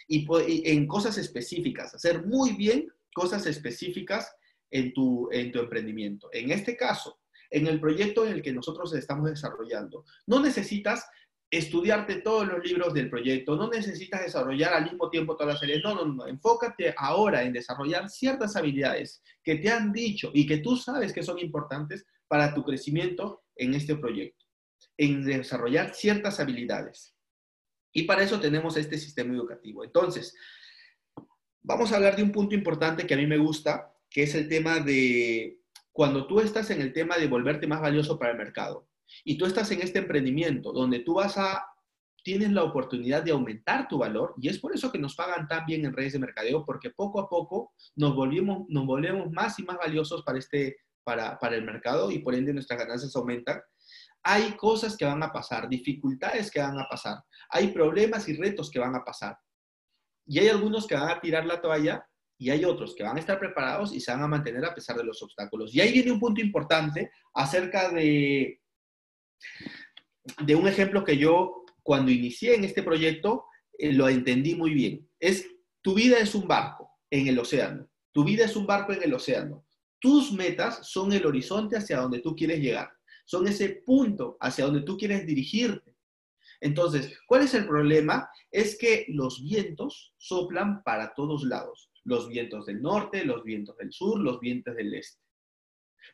y, 0.08 0.26
en 0.72 0.88
cosas 0.88 1.16
específicas, 1.20 1.94
hacer 1.94 2.26
muy 2.26 2.54
bien 2.54 2.92
cosas 3.14 3.46
específicas 3.46 4.36
en 4.72 4.94
tu 4.94 5.30
emprendimiento. 5.32 6.28
En 6.34 6.50
este 6.50 6.76
caso, 6.76 7.20
en 7.52 7.68
el 7.68 7.80
proyecto 7.80 8.26
en 8.26 8.32
el 8.34 8.42
que 8.42 8.54
nosotros 8.54 8.96
estamos 8.96 9.30
desarrollando, 9.30 10.06
no 10.26 10.40
necesitas 10.40 11.06
estudiarte 11.52 12.22
todos 12.22 12.48
los 12.48 12.64
libros 12.64 12.94
del 12.94 13.10
proyecto, 13.10 13.58
no 13.58 13.70
necesitas 13.70 14.22
desarrollar 14.22 14.74
al 14.74 14.86
mismo 14.86 15.10
tiempo 15.10 15.36
todas 15.36 15.54
las 15.54 15.60
series, 15.60 15.84
no, 15.84 15.94
no, 15.94 16.06
no, 16.06 16.26
enfócate 16.26 16.96
ahora 16.98 17.44
en 17.44 17.52
desarrollar 17.52 18.10
ciertas 18.10 18.56
habilidades 18.56 19.22
que 19.44 19.56
te 19.56 19.70
han 19.70 19.92
dicho 19.92 20.32
y 20.34 20.48
que 20.48 20.60
tú 20.60 20.78
sabes 20.78 21.12
que 21.12 21.24
son 21.24 21.38
importantes 21.40 22.06
para 22.30 22.54
tu 22.54 22.64
crecimiento 22.64 23.44
en 23.58 23.74
este 23.74 23.98
proyecto, 23.98 24.46
en 24.98 25.26
desarrollar 25.26 25.94
ciertas 25.94 26.40
habilidades. 26.40 27.14
Y 27.92 28.04
para 28.04 28.24
eso 28.24 28.40
tenemos 28.40 28.78
este 28.78 28.98
sistema 28.98 29.34
educativo. 29.34 29.84
Entonces, 29.84 30.34
vamos 31.62 31.92
a 31.92 31.98
hablar 31.98 32.16
de 32.16 32.24
un 32.24 32.32
punto 32.32 32.56
importante 32.56 33.06
que 33.06 33.14
a 33.14 33.18
mí 33.18 33.28
me 33.28 33.38
gusta, 33.38 33.94
que 34.10 34.24
es 34.24 34.34
el 34.36 34.48
tema 34.48 34.80
de 34.80 35.60
cuando 35.92 36.26
tú 36.26 36.40
estás 36.40 36.70
en 36.70 36.80
el 36.80 36.94
tema 36.94 37.18
de 37.18 37.28
volverte 37.28 37.68
más 37.68 37.82
valioso 37.82 38.18
para 38.18 38.32
el 38.32 38.38
mercado 38.38 38.88
y 39.24 39.38
tú 39.38 39.46
estás 39.46 39.72
en 39.72 39.82
este 39.82 40.00
emprendimiento 40.00 40.72
donde 40.72 41.00
tú 41.00 41.16
vas 41.16 41.38
a, 41.38 41.66
tienes 42.24 42.52
la 42.52 42.64
oportunidad 42.64 43.24
de 43.24 43.32
aumentar 43.32 43.88
tu 43.88 43.98
valor 43.98 44.36
y 44.40 44.50
es 44.50 44.60
por 44.60 44.76
eso 44.76 44.92
que 44.92 45.00
nos 45.00 45.16
pagan 45.16 45.48
tan 45.48 45.66
bien 45.66 45.86
en 45.86 45.94
redes 45.94 46.14
de 46.14 46.20
mercadeo, 46.20 46.66
porque 46.66 46.92
poco 46.92 47.20
a 47.20 47.30
poco 47.30 47.74
nos 47.96 48.16
volvemos, 48.16 48.66
nos 48.70 48.86
volvemos 48.86 49.32
más 49.32 49.58
y 49.60 49.64
más 49.64 49.78
valiosos 49.78 50.24
para, 50.24 50.40
este, 50.40 50.78
para, 51.04 51.38
para 51.40 51.56
el 51.56 51.64
mercado 51.64 52.12
y 52.12 52.20
por 52.20 52.36
ende 52.36 52.54
nuestras 52.54 52.80
ganancias 52.80 53.16
aumentan. 53.16 53.62
Hay 54.24 54.52
cosas 54.52 54.96
que 54.96 55.06
van 55.06 55.24
a 55.24 55.32
pasar, 55.32 55.68
dificultades 55.68 56.52
que 56.52 56.62
van 56.62 56.80
a 56.80 56.88
pasar, 56.88 57.18
hay 57.50 57.70
problemas 57.70 58.30
y 58.30 58.36
retos 58.36 58.70
que 58.70 58.80
van 58.80 58.96
a 58.96 59.04
pasar. 59.04 59.38
Y 60.28 60.38
hay 60.40 60.48
algunos 60.48 60.86
que 60.86 60.96
van 60.96 61.10
a 61.10 61.20
tirar 61.20 61.46
la 61.46 61.60
toalla 61.60 62.08
y 62.38 62.50
hay 62.50 62.64
otros 62.66 62.96
que 62.96 63.04
van 63.04 63.18
a 63.18 63.20
estar 63.20 63.38
preparados 63.38 63.94
y 63.94 64.00
se 64.00 64.12
van 64.12 64.24
a 64.24 64.28
mantener 64.28 64.64
a 64.66 64.74
pesar 64.74 64.96
de 64.96 65.04
los 65.04 65.22
obstáculos. 65.22 65.76
Y 65.76 65.82
ahí 65.82 65.92
viene 65.92 66.12
un 66.12 66.20
punto 66.20 66.42
importante 66.42 67.12
acerca 67.34 67.90
de 67.90 68.61
de 70.46 70.56
un 70.56 70.68
ejemplo 70.68 71.04
que 71.04 71.18
yo 71.18 71.66
cuando 71.84 72.12
inicié 72.12 72.56
en 72.56 72.64
este 72.64 72.84
proyecto 72.84 73.46
eh, 73.78 73.92
lo 73.94 74.08
entendí 74.10 74.56
muy 74.56 74.74
bien. 74.74 75.10
Es, 75.20 75.48
tu 75.82 75.96
vida 75.96 76.20
es 76.20 76.36
un 76.36 76.48
barco 76.48 76.90
en 77.10 77.28
el 77.28 77.40
océano. 77.40 77.90
Tu 78.12 78.24
vida 78.24 78.46
es 78.46 78.56
un 78.56 78.66
barco 78.66 78.94
en 78.94 79.04
el 79.04 79.14
océano. 79.14 79.66
Tus 80.00 80.32
metas 80.32 80.88
son 80.88 81.14
el 81.14 81.26
horizonte 81.26 81.78
hacia 81.78 82.00
donde 82.00 82.20
tú 82.20 82.36
quieres 82.36 82.60
llegar. 82.60 82.92
Son 83.26 83.48
ese 83.48 83.82
punto 83.86 84.38
hacia 84.40 84.66
donde 84.66 84.82
tú 84.82 84.98
quieres 84.98 85.26
dirigirte. 85.26 85.96
Entonces, 86.60 87.18
¿cuál 87.28 87.44
es 87.44 87.54
el 87.54 87.66
problema? 87.66 88.30
Es 88.52 88.78
que 88.78 89.06
los 89.10 89.44
vientos 89.44 90.14
soplan 90.18 90.84
para 90.84 91.14
todos 91.16 91.44
lados. 91.44 91.90
Los 92.04 92.30
vientos 92.30 92.66
del 92.66 92.82
norte, 92.82 93.26
los 93.26 93.44
vientos 93.44 93.78
del 93.78 93.92
sur, 93.92 94.20
los 94.20 94.40
vientos 94.40 94.76
del 94.76 94.94
este. 94.94 95.22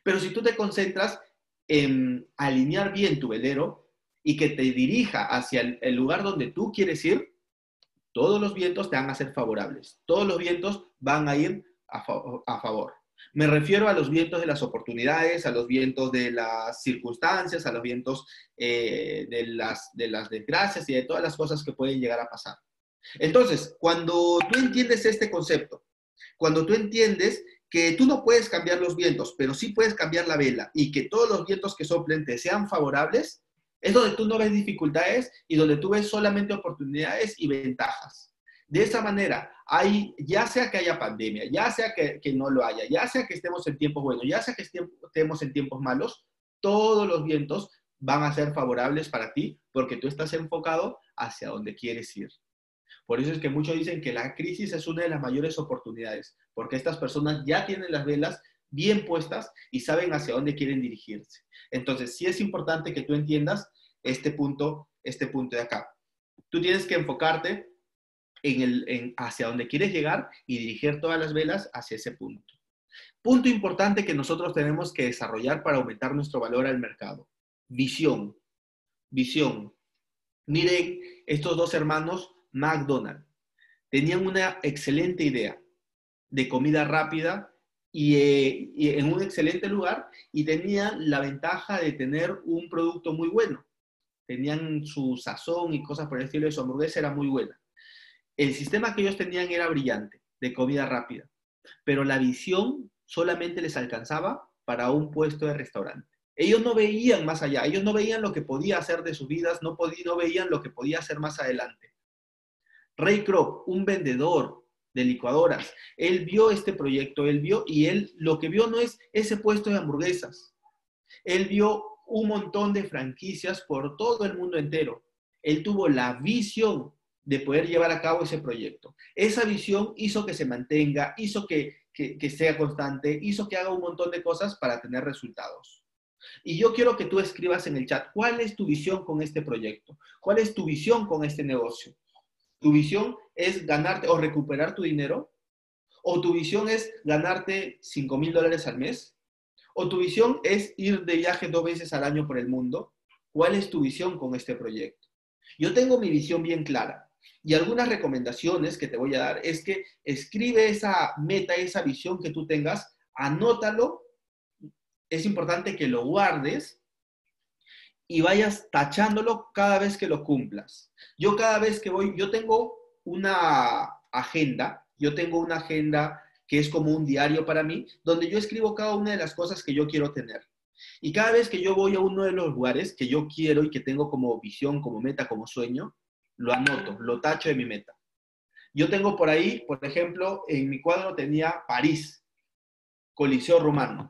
Pero 0.02 0.20
si 0.20 0.30
tú 0.30 0.42
te 0.42 0.56
concentras 0.56 1.20
en 1.68 2.26
alinear 2.36 2.92
bien 2.92 3.20
tu 3.20 3.28
velero 3.28 3.88
y 4.22 4.36
que 4.36 4.50
te 4.50 4.62
dirija 4.62 5.26
hacia 5.26 5.78
el, 5.80 5.94
lugar 5.94 6.22
donde 6.22 6.48
tú 6.48 6.72
quieres 6.72 7.04
ir, 7.04 7.34
todos 8.12 8.40
los 8.40 8.54
vientos 8.54 8.90
te 8.90 8.96
van 8.96 9.10
a 9.10 9.14
ser 9.14 9.32
favorables. 9.32 10.00
Todos 10.06 10.26
los 10.26 10.38
vientos 10.38 10.86
van 10.98 11.28
a 11.28 11.36
ir 11.36 11.64
a, 11.86 12.02
favor. 12.60 12.94
Me 13.32 13.46
refiero 13.46 13.88
a 13.88 13.92
los 13.92 14.10
vientos 14.10 14.40
de 14.40 14.46
las 14.46 14.62
oportunidades, 14.62 15.46
a 15.46 15.50
los 15.50 15.66
vientos 15.66 16.10
de 16.10 16.30
las 16.30 16.82
circunstancias, 16.82 17.66
a 17.66 17.72
los 17.72 17.82
vientos 17.82 18.26
eh, 18.56 19.26
de, 19.30 19.46
las, 19.46 19.90
de 19.94 20.08
las 20.08 20.28
desgracias 20.28 20.88
y 20.88 20.94
de 20.94 21.04
todas 21.04 21.22
las 21.22 21.36
cosas 21.36 21.62
que 21.62 21.72
pueden 21.72 22.00
llegar 22.00 22.20
a 22.20 22.28
pasar. 22.28 22.56
Entonces, 23.18 23.76
cuando 23.78 24.38
tú 24.50 24.58
entiendes 24.58 25.04
este 25.04 25.30
concepto, 25.30 25.84
cuando 26.36 26.66
tú 26.66 26.74
entiendes 26.74 27.44
que 27.70 27.92
tú 27.92 28.06
no 28.06 28.24
puedes 28.24 28.48
cambiar 28.48 28.80
los 28.80 28.96
vientos, 28.96 29.34
pero 29.36 29.54
sí 29.54 29.72
puedes 29.72 29.94
cambiar 29.94 30.26
la 30.26 30.36
vela 30.36 30.70
y 30.74 30.90
que 30.90 31.04
todos 31.04 31.28
los 31.28 31.46
vientos 31.46 31.76
que 31.76 31.84
soplen 31.84 32.24
te 32.24 32.38
sean 32.38 32.68
favorables, 32.68 33.42
es 33.80 33.92
donde 33.92 34.16
tú 34.16 34.26
no 34.26 34.38
ves 34.38 34.52
dificultades 34.52 35.30
y 35.46 35.56
donde 35.56 35.76
tú 35.76 35.90
ves 35.90 36.08
solamente 36.08 36.54
oportunidades 36.54 37.34
y 37.38 37.46
ventajas. 37.46 38.34
De 38.66 38.82
esa 38.82 39.00
manera, 39.00 39.50
ya 40.18 40.46
sea 40.46 40.70
que 40.70 40.78
haya 40.78 40.98
pandemia, 40.98 41.44
ya 41.50 41.70
sea 41.70 41.94
que, 41.94 42.20
no 42.34 42.50
lo 42.50 42.64
haya, 42.64 42.84
ya 42.88 43.06
sea 43.06 43.26
que 43.26 43.34
estemos 43.34 43.66
en 43.66 43.78
tiempos 43.78 44.02
buenos, 44.02 44.24
ya 44.26 44.42
sea 44.42 44.54
que 44.54 44.62
estemos 44.62 45.42
en 45.42 45.52
tiempos 45.52 45.80
malos, 45.80 46.26
todos 46.60 47.06
los 47.06 47.24
vientos 47.24 47.70
van 47.98 48.22
a 48.22 48.32
ser 48.32 48.52
favorables 48.52 49.08
para 49.08 49.32
ti 49.32 49.60
porque 49.72 49.96
tú 49.96 50.08
estás 50.08 50.32
enfocado 50.32 50.98
hacia 51.16 51.48
donde 51.48 51.74
quieres 51.74 52.16
ir. 52.16 52.30
Por 53.08 53.20
eso 53.20 53.32
es 53.32 53.38
que 53.38 53.48
muchos 53.48 53.74
dicen 53.74 54.02
que 54.02 54.12
la 54.12 54.34
crisis 54.34 54.74
es 54.74 54.86
una 54.86 55.02
de 55.02 55.08
las 55.08 55.22
mayores 55.22 55.58
oportunidades, 55.58 56.36
porque 56.52 56.76
estas 56.76 56.98
personas 56.98 57.42
ya 57.46 57.64
tienen 57.64 57.90
las 57.90 58.04
velas 58.04 58.38
bien 58.68 59.06
puestas 59.06 59.50
y 59.70 59.80
saben 59.80 60.12
hacia 60.12 60.34
dónde 60.34 60.54
quieren 60.54 60.82
dirigirse. 60.82 61.40
Entonces, 61.70 62.18
sí 62.18 62.26
es 62.26 62.38
importante 62.38 62.92
que 62.92 63.00
tú 63.00 63.14
entiendas 63.14 63.66
este 64.02 64.30
punto, 64.32 64.90
este 65.02 65.26
punto 65.28 65.56
de 65.56 65.62
acá. 65.62 65.88
Tú 66.50 66.60
tienes 66.60 66.84
que 66.84 66.96
enfocarte 66.96 67.70
en 68.42 68.60
el, 68.60 69.14
hacia 69.16 69.46
dónde 69.46 69.68
quieres 69.68 69.90
llegar 69.90 70.28
y 70.46 70.58
dirigir 70.58 71.00
todas 71.00 71.18
las 71.18 71.32
velas 71.32 71.70
hacia 71.72 71.96
ese 71.96 72.12
punto. 72.12 72.54
Punto 73.22 73.48
importante 73.48 74.04
que 74.04 74.12
nosotros 74.12 74.52
tenemos 74.52 74.92
que 74.92 75.06
desarrollar 75.06 75.62
para 75.62 75.78
aumentar 75.78 76.14
nuestro 76.14 76.40
valor 76.40 76.66
al 76.66 76.78
mercado. 76.78 77.26
Visión. 77.70 78.36
Visión. 79.10 79.74
Miren, 80.46 81.00
estos 81.26 81.56
dos 81.56 81.72
hermanos 81.72 82.34
McDonald's. 82.58 83.24
Tenían 83.90 84.26
una 84.26 84.58
excelente 84.62 85.24
idea 85.24 85.58
de 86.30 86.48
comida 86.48 86.84
rápida 86.84 87.54
eh, 87.92 88.70
y, 88.74 88.90
en 88.90 89.12
un 89.12 89.22
excelente 89.22 89.68
lugar 89.68 90.08
y 90.30 90.44
tenían 90.44 91.08
la 91.08 91.20
ventaja 91.20 91.80
de 91.80 91.92
tener 91.92 92.38
un 92.44 92.68
producto 92.68 93.12
muy 93.12 93.28
bueno. 93.28 93.64
Tenían 94.26 94.84
su 94.84 95.16
sazón 95.16 95.72
y 95.72 95.82
cosas 95.82 96.06
por 96.06 96.18
el 96.18 96.26
estilo 96.26 96.46
de 96.46 96.52
su 96.52 96.60
hamburguesa 96.60 97.00
era 97.00 97.14
muy 97.14 97.28
buena. 97.28 97.58
El 98.36 98.54
sistema 98.54 98.94
que 98.94 99.02
ellos 99.02 99.16
tenían 99.16 99.50
era 99.50 99.68
brillante, 99.68 100.22
de 100.40 100.52
comida 100.52 100.86
rápida, 100.86 101.28
pero 101.82 102.04
la 102.04 102.18
visión 102.18 102.90
solamente 103.06 103.62
les 103.62 103.76
alcanzaba 103.76 104.48
para 104.64 104.90
un 104.90 105.10
puesto 105.10 105.46
de 105.46 105.54
restaurante. 105.54 106.08
Ellos 106.36 106.62
no 106.62 106.74
veían 106.74 107.24
más 107.24 107.42
allá, 107.42 107.64
ellos 107.64 107.82
no 107.82 107.92
veían 107.92 108.22
lo 108.22 108.32
que 108.32 108.42
podía 108.42 108.78
hacer 108.78 109.02
de 109.02 109.14
sus 109.14 109.26
vidas, 109.26 109.60
no, 109.62 109.76
no 110.04 110.16
veían 110.16 110.50
lo 110.50 110.62
que 110.62 110.70
podía 110.70 111.00
hacer 111.00 111.18
más 111.18 111.40
adelante. 111.40 111.94
Ray 112.98 113.22
Kroc, 113.22 113.66
un 113.68 113.84
vendedor 113.84 114.66
de 114.92 115.04
licuadoras, 115.04 115.72
él 115.96 116.24
vio 116.24 116.50
este 116.50 116.72
proyecto, 116.72 117.26
él 117.26 117.40
vio 117.40 117.62
y 117.66 117.86
él 117.86 118.12
lo 118.16 118.40
que 118.40 118.48
vio 118.48 118.66
no 118.66 118.80
es 118.80 118.98
ese 119.12 119.36
puesto 119.36 119.70
de 119.70 119.76
hamburguesas. 119.76 120.54
Él 121.24 121.46
vio 121.46 121.84
un 122.08 122.26
montón 122.26 122.72
de 122.72 122.84
franquicias 122.84 123.62
por 123.62 123.96
todo 123.96 124.24
el 124.24 124.36
mundo 124.36 124.58
entero. 124.58 125.04
Él 125.42 125.62
tuvo 125.62 125.88
la 125.88 126.14
visión 126.14 126.92
de 127.22 127.38
poder 127.40 127.68
llevar 127.68 127.92
a 127.92 128.02
cabo 128.02 128.24
ese 128.24 128.38
proyecto. 128.38 128.96
Esa 129.14 129.44
visión 129.44 129.92
hizo 129.96 130.26
que 130.26 130.34
se 130.34 130.46
mantenga, 130.46 131.14
hizo 131.18 131.46
que, 131.46 131.76
que, 131.92 132.30
sea 132.30 132.56
constante, 132.58 133.16
hizo 133.22 133.48
que 133.48 133.56
haga 133.56 133.72
un 133.72 133.80
montón 133.80 134.10
de 134.10 134.22
cosas 134.22 134.56
para 134.56 134.80
tener 134.80 135.04
resultados. 135.04 135.84
Y 136.42 136.58
yo 136.58 136.72
quiero 136.72 136.96
que 136.96 137.04
tú 137.04 137.20
escribas 137.20 137.66
en 137.66 137.76
el 137.76 137.86
chat, 137.86 138.08
¿cuál 138.12 138.40
es 138.40 138.56
tu 138.56 138.66
visión 138.66 139.04
con 139.04 139.22
este 139.22 139.42
proyecto? 139.42 139.98
¿Cuál 140.20 140.38
es 140.38 140.54
tu 140.54 140.64
visión 140.64 141.06
con 141.06 141.24
este 141.24 141.44
negocio? 141.44 141.94
¿Tu 142.60 142.72
visión 142.72 143.16
es 143.34 143.66
ganarte 143.66 144.08
o 144.08 144.18
recuperar 144.18 144.74
tu 144.74 144.82
dinero? 144.82 145.32
¿O 146.02 146.20
tu 146.20 146.32
visión 146.32 146.68
es 146.68 146.92
ganarte 147.04 147.78
5 147.80 148.18
mil 148.18 148.32
dólares 148.32 148.66
al 148.66 148.78
mes? 148.78 149.16
¿O 149.74 149.88
tu 149.88 149.98
visión 149.98 150.40
es 150.42 150.74
ir 150.76 151.04
de 151.04 151.16
viaje 151.16 151.48
dos 151.48 151.64
veces 151.64 151.92
al 151.92 152.04
año 152.04 152.26
por 152.26 152.38
el 152.38 152.48
mundo? 152.48 152.94
¿Cuál 153.32 153.54
es 153.54 153.70
tu 153.70 153.80
visión 153.80 154.18
con 154.18 154.34
este 154.34 154.56
proyecto? 154.56 155.08
Yo 155.58 155.72
tengo 155.72 155.98
mi 155.98 156.10
visión 156.10 156.42
bien 156.42 156.64
clara 156.64 157.08
y 157.42 157.54
algunas 157.54 157.88
recomendaciones 157.88 158.76
que 158.76 158.88
te 158.88 158.96
voy 158.96 159.14
a 159.14 159.20
dar 159.20 159.40
es 159.44 159.64
que 159.64 159.84
escribe 160.04 160.68
esa 160.68 161.14
meta, 161.18 161.54
esa 161.54 161.82
visión 161.82 162.18
que 162.20 162.30
tú 162.30 162.46
tengas, 162.46 162.96
anótalo. 163.14 164.02
Es 165.08 165.24
importante 165.24 165.76
que 165.76 165.88
lo 165.88 166.04
guardes 166.04 166.77
y 168.08 168.22
vayas 168.22 168.68
tachándolo 168.72 169.50
cada 169.54 169.78
vez 169.78 169.96
que 169.98 170.08
lo 170.08 170.24
cumplas. 170.24 170.90
Yo 171.18 171.36
cada 171.36 171.58
vez 171.58 171.78
que 171.78 171.90
voy, 171.90 172.14
yo 172.16 172.30
tengo 172.30 172.74
una 173.04 173.84
agenda, 174.10 174.86
yo 174.96 175.14
tengo 175.14 175.38
una 175.38 175.56
agenda 175.56 176.22
que 176.46 176.58
es 176.58 176.70
como 176.70 176.90
un 176.96 177.04
diario 177.04 177.44
para 177.44 177.62
mí, 177.62 177.86
donde 178.02 178.30
yo 178.30 178.38
escribo 178.38 178.74
cada 178.74 178.96
una 178.96 179.10
de 179.10 179.18
las 179.18 179.34
cosas 179.34 179.62
que 179.62 179.74
yo 179.74 179.86
quiero 179.86 180.12
tener. 180.12 180.40
Y 181.02 181.12
cada 181.12 181.32
vez 181.32 181.50
que 181.50 181.60
yo 181.60 181.74
voy 181.74 181.94
a 181.94 182.00
uno 182.00 182.24
de 182.24 182.32
los 182.32 182.54
lugares 182.54 182.94
que 182.96 183.06
yo 183.06 183.28
quiero 183.28 183.62
y 183.62 183.70
que 183.70 183.80
tengo 183.80 184.08
como 184.08 184.40
visión, 184.40 184.80
como 184.80 185.00
meta, 185.00 185.28
como 185.28 185.46
sueño, 185.46 185.94
lo 186.38 186.52
anoto, 186.52 186.96
lo 187.00 187.20
tacho 187.20 187.50
de 187.50 187.54
mi 187.54 187.66
meta. 187.66 187.92
Yo 188.72 188.88
tengo 188.88 189.16
por 189.16 189.28
ahí, 189.28 189.64
por 189.66 189.84
ejemplo, 189.84 190.44
en 190.48 190.70
mi 190.70 190.80
cuadro 190.80 191.14
tenía 191.14 191.62
París, 191.66 192.24
Coliseo 193.12 193.58
Romano. 193.58 194.08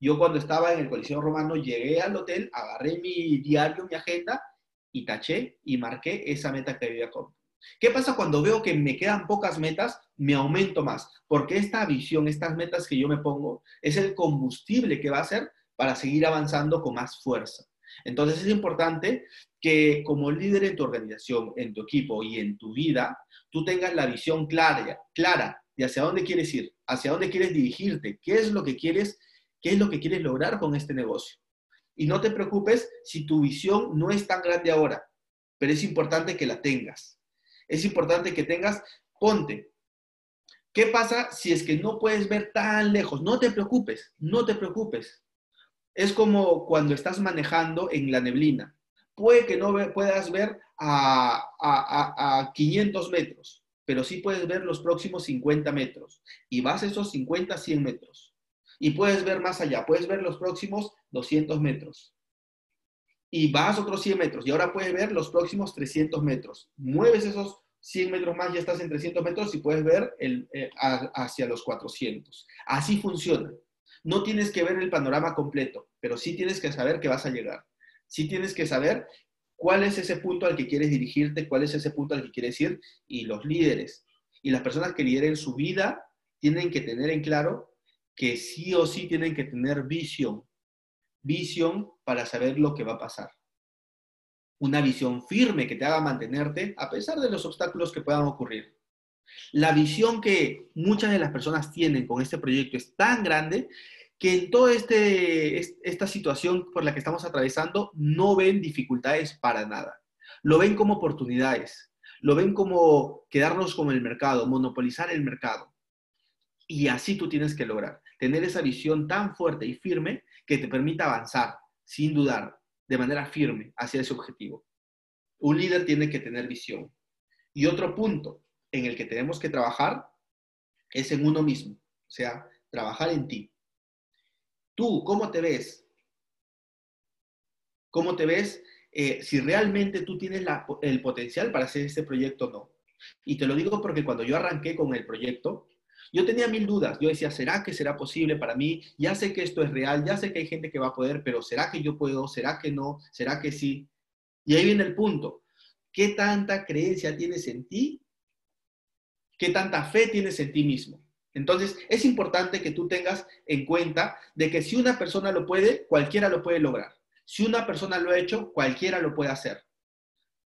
Yo 0.00 0.18
cuando 0.18 0.38
estaba 0.38 0.72
en 0.72 0.80
el 0.80 0.88
Coliseo 0.88 1.20
Romano 1.20 1.56
llegué 1.56 2.00
al 2.00 2.16
hotel, 2.16 2.50
agarré 2.54 2.98
mi 3.00 3.38
diario, 3.38 3.86
mi 3.88 3.94
agenda 3.94 4.42
y 4.90 5.04
taché 5.04 5.58
y 5.62 5.76
marqué 5.76 6.24
esa 6.26 6.50
meta 6.50 6.78
que 6.78 6.86
había 6.86 7.10
con. 7.10 7.34
¿Qué 7.78 7.90
pasa 7.90 8.16
cuando 8.16 8.40
veo 8.40 8.62
que 8.62 8.72
me 8.72 8.96
quedan 8.96 9.26
pocas 9.26 9.58
metas? 9.58 10.00
Me 10.16 10.32
aumento 10.32 10.82
más, 10.82 11.10
porque 11.28 11.58
esta 11.58 11.84
visión, 11.84 12.28
estas 12.28 12.56
metas 12.56 12.88
que 12.88 12.98
yo 12.98 13.08
me 13.08 13.18
pongo, 13.18 13.62
es 13.82 13.98
el 13.98 14.14
combustible 14.14 14.98
que 15.00 15.10
va 15.10 15.18
a 15.18 15.24
ser 15.24 15.50
para 15.76 15.94
seguir 15.94 16.24
avanzando 16.24 16.80
con 16.80 16.94
más 16.94 17.22
fuerza. 17.22 17.64
Entonces 18.04 18.40
es 18.40 18.48
importante 18.48 19.26
que 19.60 20.02
como 20.04 20.30
líder 20.30 20.64
en 20.64 20.76
tu 20.76 20.84
organización, 20.84 21.52
en 21.56 21.74
tu 21.74 21.82
equipo 21.82 22.22
y 22.22 22.38
en 22.38 22.56
tu 22.56 22.72
vida, 22.72 23.18
tú 23.50 23.64
tengas 23.64 23.94
la 23.94 24.06
visión 24.06 24.46
clara, 24.46 24.98
clara 25.14 25.62
de 25.76 25.84
hacia 25.84 26.02
dónde 26.04 26.24
quieres 26.24 26.54
ir, 26.54 26.72
hacia 26.86 27.10
dónde 27.10 27.28
quieres 27.28 27.52
dirigirte, 27.52 28.18
qué 28.22 28.34
es 28.34 28.52
lo 28.52 28.64
que 28.64 28.76
quieres 28.76 29.18
qué 29.60 29.70
es 29.70 29.78
lo 29.78 29.90
que 29.90 30.00
quieres 30.00 30.22
lograr 30.22 30.58
con 30.58 30.74
este 30.74 30.94
negocio. 30.94 31.38
Y 31.96 32.06
no 32.06 32.20
te 32.20 32.30
preocupes 32.30 32.90
si 33.04 33.26
tu 33.26 33.42
visión 33.42 33.98
no 33.98 34.10
es 34.10 34.26
tan 34.26 34.42
grande 34.42 34.70
ahora, 34.70 35.04
pero 35.58 35.72
es 35.72 35.84
importante 35.84 36.36
que 36.36 36.46
la 36.46 36.62
tengas. 36.62 37.18
Es 37.68 37.84
importante 37.84 38.32
que 38.32 38.44
tengas, 38.44 38.82
ponte. 39.18 39.70
¿Qué 40.72 40.86
pasa 40.86 41.30
si 41.32 41.52
es 41.52 41.62
que 41.62 41.76
no 41.76 41.98
puedes 41.98 42.28
ver 42.28 42.52
tan 42.54 42.92
lejos? 42.92 43.22
No 43.22 43.38
te 43.38 43.50
preocupes, 43.50 44.14
no 44.18 44.44
te 44.44 44.54
preocupes. 44.54 45.22
Es 45.94 46.12
como 46.12 46.64
cuando 46.64 46.94
estás 46.94 47.20
manejando 47.20 47.90
en 47.92 48.10
la 48.10 48.20
neblina. 48.20 48.76
Puede 49.14 49.44
que 49.44 49.56
no 49.56 49.74
puedas 49.92 50.30
ver 50.30 50.58
a, 50.78 51.44
a, 51.60 52.38
a 52.40 52.52
500 52.54 53.10
metros, 53.10 53.64
pero 53.84 54.04
sí 54.04 54.18
puedes 54.18 54.46
ver 54.46 54.64
los 54.64 54.80
próximos 54.80 55.24
50 55.24 55.70
metros. 55.72 56.22
Y 56.48 56.62
vas 56.62 56.82
esos 56.82 57.10
50, 57.10 57.58
100 57.58 57.82
metros 57.82 58.29
y 58.82 58.90
puedes 58.92 59.22
ver 59.24 59.40
más 59.40 59.60
allá, 59.60 59.84
puedes 59.84 60.08
ver 60.08 60.22
los 60.22 60.38
próximos 60.38 60.92
200 61.10 61.60
metros. 61.60 62.16
Y 63.30 63.52
vas 63.52 63.78
otros 63.78 64.02
100 64.02 64.18
metros 64.18 64.46
y 64.46 64.50
ahora 64.50 64.72
puedes 64.72 64.92
ver 64.92 65.12
los 65.12 65.30
próximos 65.30 65.74
300 65.74 66.20
metros. 66.22 66.70
Mueves 66.76 67.26
esos 67.26 67.60
100 67.80 68.10
metros 68.10 68.34
más, 68.36 68.52
ya 68.52 68.58
estás 68.58 68.80
en 68.80 68.88
300 68.88 69.22
metros 69.22 69.54
y 69.54 69.58
puedes 69.58 69.84
ver 69.84 70.14
el, 70.18 70.48
eh, 70.54 70.70
hacia 70.80 71.46
los 71.46 71.62
400. 71.62 72.46
Así 72.66 72.96
funciona. 72.96 73.52
No 74.02 74.22
tienes 74.22 74.50
que 74.50 74.64
ver 74.64 74.78
el 74.78 74.88
panorama 74.88 75.34
completo, 75.34 75.90
pero 76.00 76.16
sí 76.16 76.34
tienes 76.34 76.58
que 76.58 76.72
saber 76.72 77.00
que 77.00 77.08
vas 77.08 77.26
a 77.26 77.30
llegar. 77.30 77.64
Sí 78.06 78.28
tienes 78.28 78.54
que 78.54 78.66
saber 78.66 79.06
cuál 79.56 79.84
es 79.84 79.98
ese 79.98 80.16
punto 80.16 80.46
al 80.46 80.56
que 80.56 80.66
quieres 80.66 80.88
dirigirte, 80.88 81.48
cuál 81.48 81.64
es 81.64 81.74
ese 81.74 81.90
punto 81.90 82.14
al 82.14 82.22
que 82.22 82.30
quieres 82.30 82.58
ir. 82.62 82.80
Y 83.06 83.26
los 83.26 83.44
líderes 83.44 84.06
y 84.40 84.50
las 84.50 84.62
personas 84.62 84.94
que 84.94 85.04
lideren 85.04 85.36
su 85.36 85.54
vida 85.54 86.02
tienen 86.38 86.70
que 86.70 86.80
tener 86.80 87.10
en 87.10 87.22
claro 87.22 87.70
que 88.20 88.36
sí 88.36 88.74
o 88.74 88.86
sí 88.86 89.06
tienen 89.08 89.34
que 89.34 89.44
tener 89.44 89.84
visión, 89.84 90.44
visión 91.22 91.90
para 92.04 92.26
saber 92.26 92.58
lo 92.58 92.74
que 92.74 92.84
va 92.84 92.92
a 92.92 92.98
pasar. 92.98 93.30
Una 94.58 94.82
visión 94.82 95.26
firme 95.26 95.66
que 95.66 95.74
te 95.74 95.86
haga 95.86 96.02
mantenerte 96.02 96.74
a 96.76 96.90
pesar 96.90 97.18
de 97.18 97.30
los 97.30 97.46
obstáculos 97.46 97.90
que 97.90 98.02
puedan 98.02 98.26
ocurrir. 98.26 98.76
La 99.52 99.72
visión 99.72 100.20
que 100.20 100.68
muchas 100.74 101.12
de 101.12 101.18
las 101.18 101.30
personas 101.32 101.72
tienen 101.72 102.06
con 102.06 102.20
este 102.20 102.36
proyecto 102.36 102.76
es 102.76 102.94
tan 102.94 103.24
grande 103.24 103.70
que 104.18 104.34
en 104.34 104.50
toda 104.50 104.74
este, 104.74 105.58
esta 105.58 106.06
situación 106.06 106.70
por 106.72 106.84
la 106.84 106.92
que 106.92 106.98
estamos 106.98 107.24
atravesando 107.24 107.90
no 107.94 108.36
ven 108.36 108.60
dificultades 108.60 109.32
para 109.38 109.64
nada. 109.64 109.98
Lo 110.42 110.58
ven 110.58 110.76
como 110.76 110.96
oportunidades, 110.96 111.90
lo 112.20 112.34
ven 112.34 112.52
como 112.52 113.26
quedarnos 113.30 113.74
con 113.74 113.90
el 113.90 114.02
mercado, 114.02 114.46
monopolizar 114.46 115.10
el 115.10 115.24
mercado. 115.24 115.72
Y 116.66 116.88
así 116.88 117.16
tú 117.16 117.26
tienes 117.26 117.56
que 117.56 117.64
lograr. 117.64 118.02
Tener 118.20 118.44
esa 118.44 118.60
visión 118.60 119.08
tan 119.08 119.34
fuerte 119.34 119.64
y 119.64 119.74
firme 119.74 120.24
que 120.46 120.58
te 120.58 120.68
permita 120.68 121.06
avanzar 121.06 121.56
sin 121.82 122.12
dudar, 122.12 122.54
de 122.86 122.98
manera 122.98 123.24
firme 123.24 123.72
hacia 123.76 124.02
ese 124.02 124.12
objetivo. 124.12 124.66
Un 125.38 125.58
líder 125.58 125.86
tiene 125.86 126.10
que 126.10 126.20
tener 126.20 126.46
visión. 126.46 126.92
Y 127.54 127.64
otro 127.64 127.94
punto 127.94 128.44
en 128.70 128.84
el 128.84 128.94
que 128.94 129.06
tenemos 129.06 129.40
que 129.40 129.48
trabajar 129.48 130.06
es 130.92 131.10
en 131.12 131.26
uno 131.26 131.42
mismo, 131.42 131.74
o 131.74 132.10
sea, 132.10 132.46
trabajar 132.68 133.08
en 133.08 133.26
ti. 133.26 133.50
Tú, 134.74 135.02
¿cómo 135.02 135.30
te 135.30 135.40
ves? 135.40 135.88
¿Cómo 137.88 138.14
te 138.16 138.26
ves 138.26 138.62
eh, 138.92 139.22
si 139.22 139.40
realmente 139.40 140.02
tú 140.02 140.18
tienes 140.18 140.44
el 140.82 141.00
potencial 141.00 141.50
para 141.50 141.64
hacer 141.64 141.86
este 141.86 142.02
proyecto 142.02 142.46
o 142.46 142.50
no? 142.50 142.72
Y 143.24 143.38
te 143.38 143.46
lo 143.46 143.54
digo 143.54 143.80
porque 143.80 144.04
cuando 144.04 144.24
yo 144.24 144.36
arranqué 144.36 144.76
con 144.76 144.94
el 144.94 145.06
proyecto, 145.06 145.69
yo 146.12 146.26
tenía 146.26 146.48
mil 146.48 146.66
dudas. 146.66 146.98
Yo 147.00 147.08
decía, 147.08 147.30
¿será 147.30 147.62
que 147.62 147.72
será 147.72 147.96
posible 147.96 148.36
para 148.36 148.54
mí? 148.54 148.82
Ya 148.98 149.14
sé 149.14 149.32
que 149.32 149.42
esto 149.42 149.62
es 149.62 149.70
real, 149.70 150.04
ya 150.04 150.16
sé 150.16 150.32
que 150.32 150.40
hay 150.40 150.46
gente 150.46 150.70
que 150.70 150.78
va 150.78 150.88
a 150.88 150.94
poder, 150.94 151.22
pero 151.22 151.42
¿será 151.42 151.70
que 151.70 151.82
yo 151.82 151.96
puedo? 151.96 152.26
¿Será 152.26 152.58
que 152.58 152.72
no? 152.72 152.98
¿Será 153.12 153.40
que 153.40 153.52
sí? 153.52 153.88
Y 154.44 154.56
ahí 154.56 154.64
viene 154.64 154.84
el 154.84 154.94
punto. 154.94 155.42
¿Qué 155.92 156.08
tanta 156.08 156.64
creencia 156.64 157.16
tienes 157.16 157.46
en 157.48 157.66
ti? 157.66 158.02
¿Qué 159.38 159.50
tanta 159.50 159.84
fe 159.84 160.08
tienes 160.08 160.38
en 160.40 160.52
ti 160.52 160.64
mismo? 160.64 161.00
Entonces, 161.32 161.76
es 161.88 162.04
importante 162.04 162.60
que 162.60 162.72
tú 162.72 162.88
tengas 162.88 163.26
en 163.46 163.64
cuenta 163.64 164.18
de 164.34 164.50
que 164.50 164.62
si 164.62 164.76
una 164.76 164.98
persona 164.98 165.30
lo 165.30 165.46
puede, 165.46 165.86
cualquiera 165.86 166.28
lo 166.28 166.42
puede 166.42 166.58
lograr. 166.58 166.92
Si 167.24 167.44
una 167.44 167.66
persona 167.66 167.98
lo 167.98 168.10
ha 168.10 168.18
hecho, 168.18 168.52
cualquiera 168.52 168.98
lo 168.98 169.14
puede 169.14 169.30
hacer. 169.30 169.62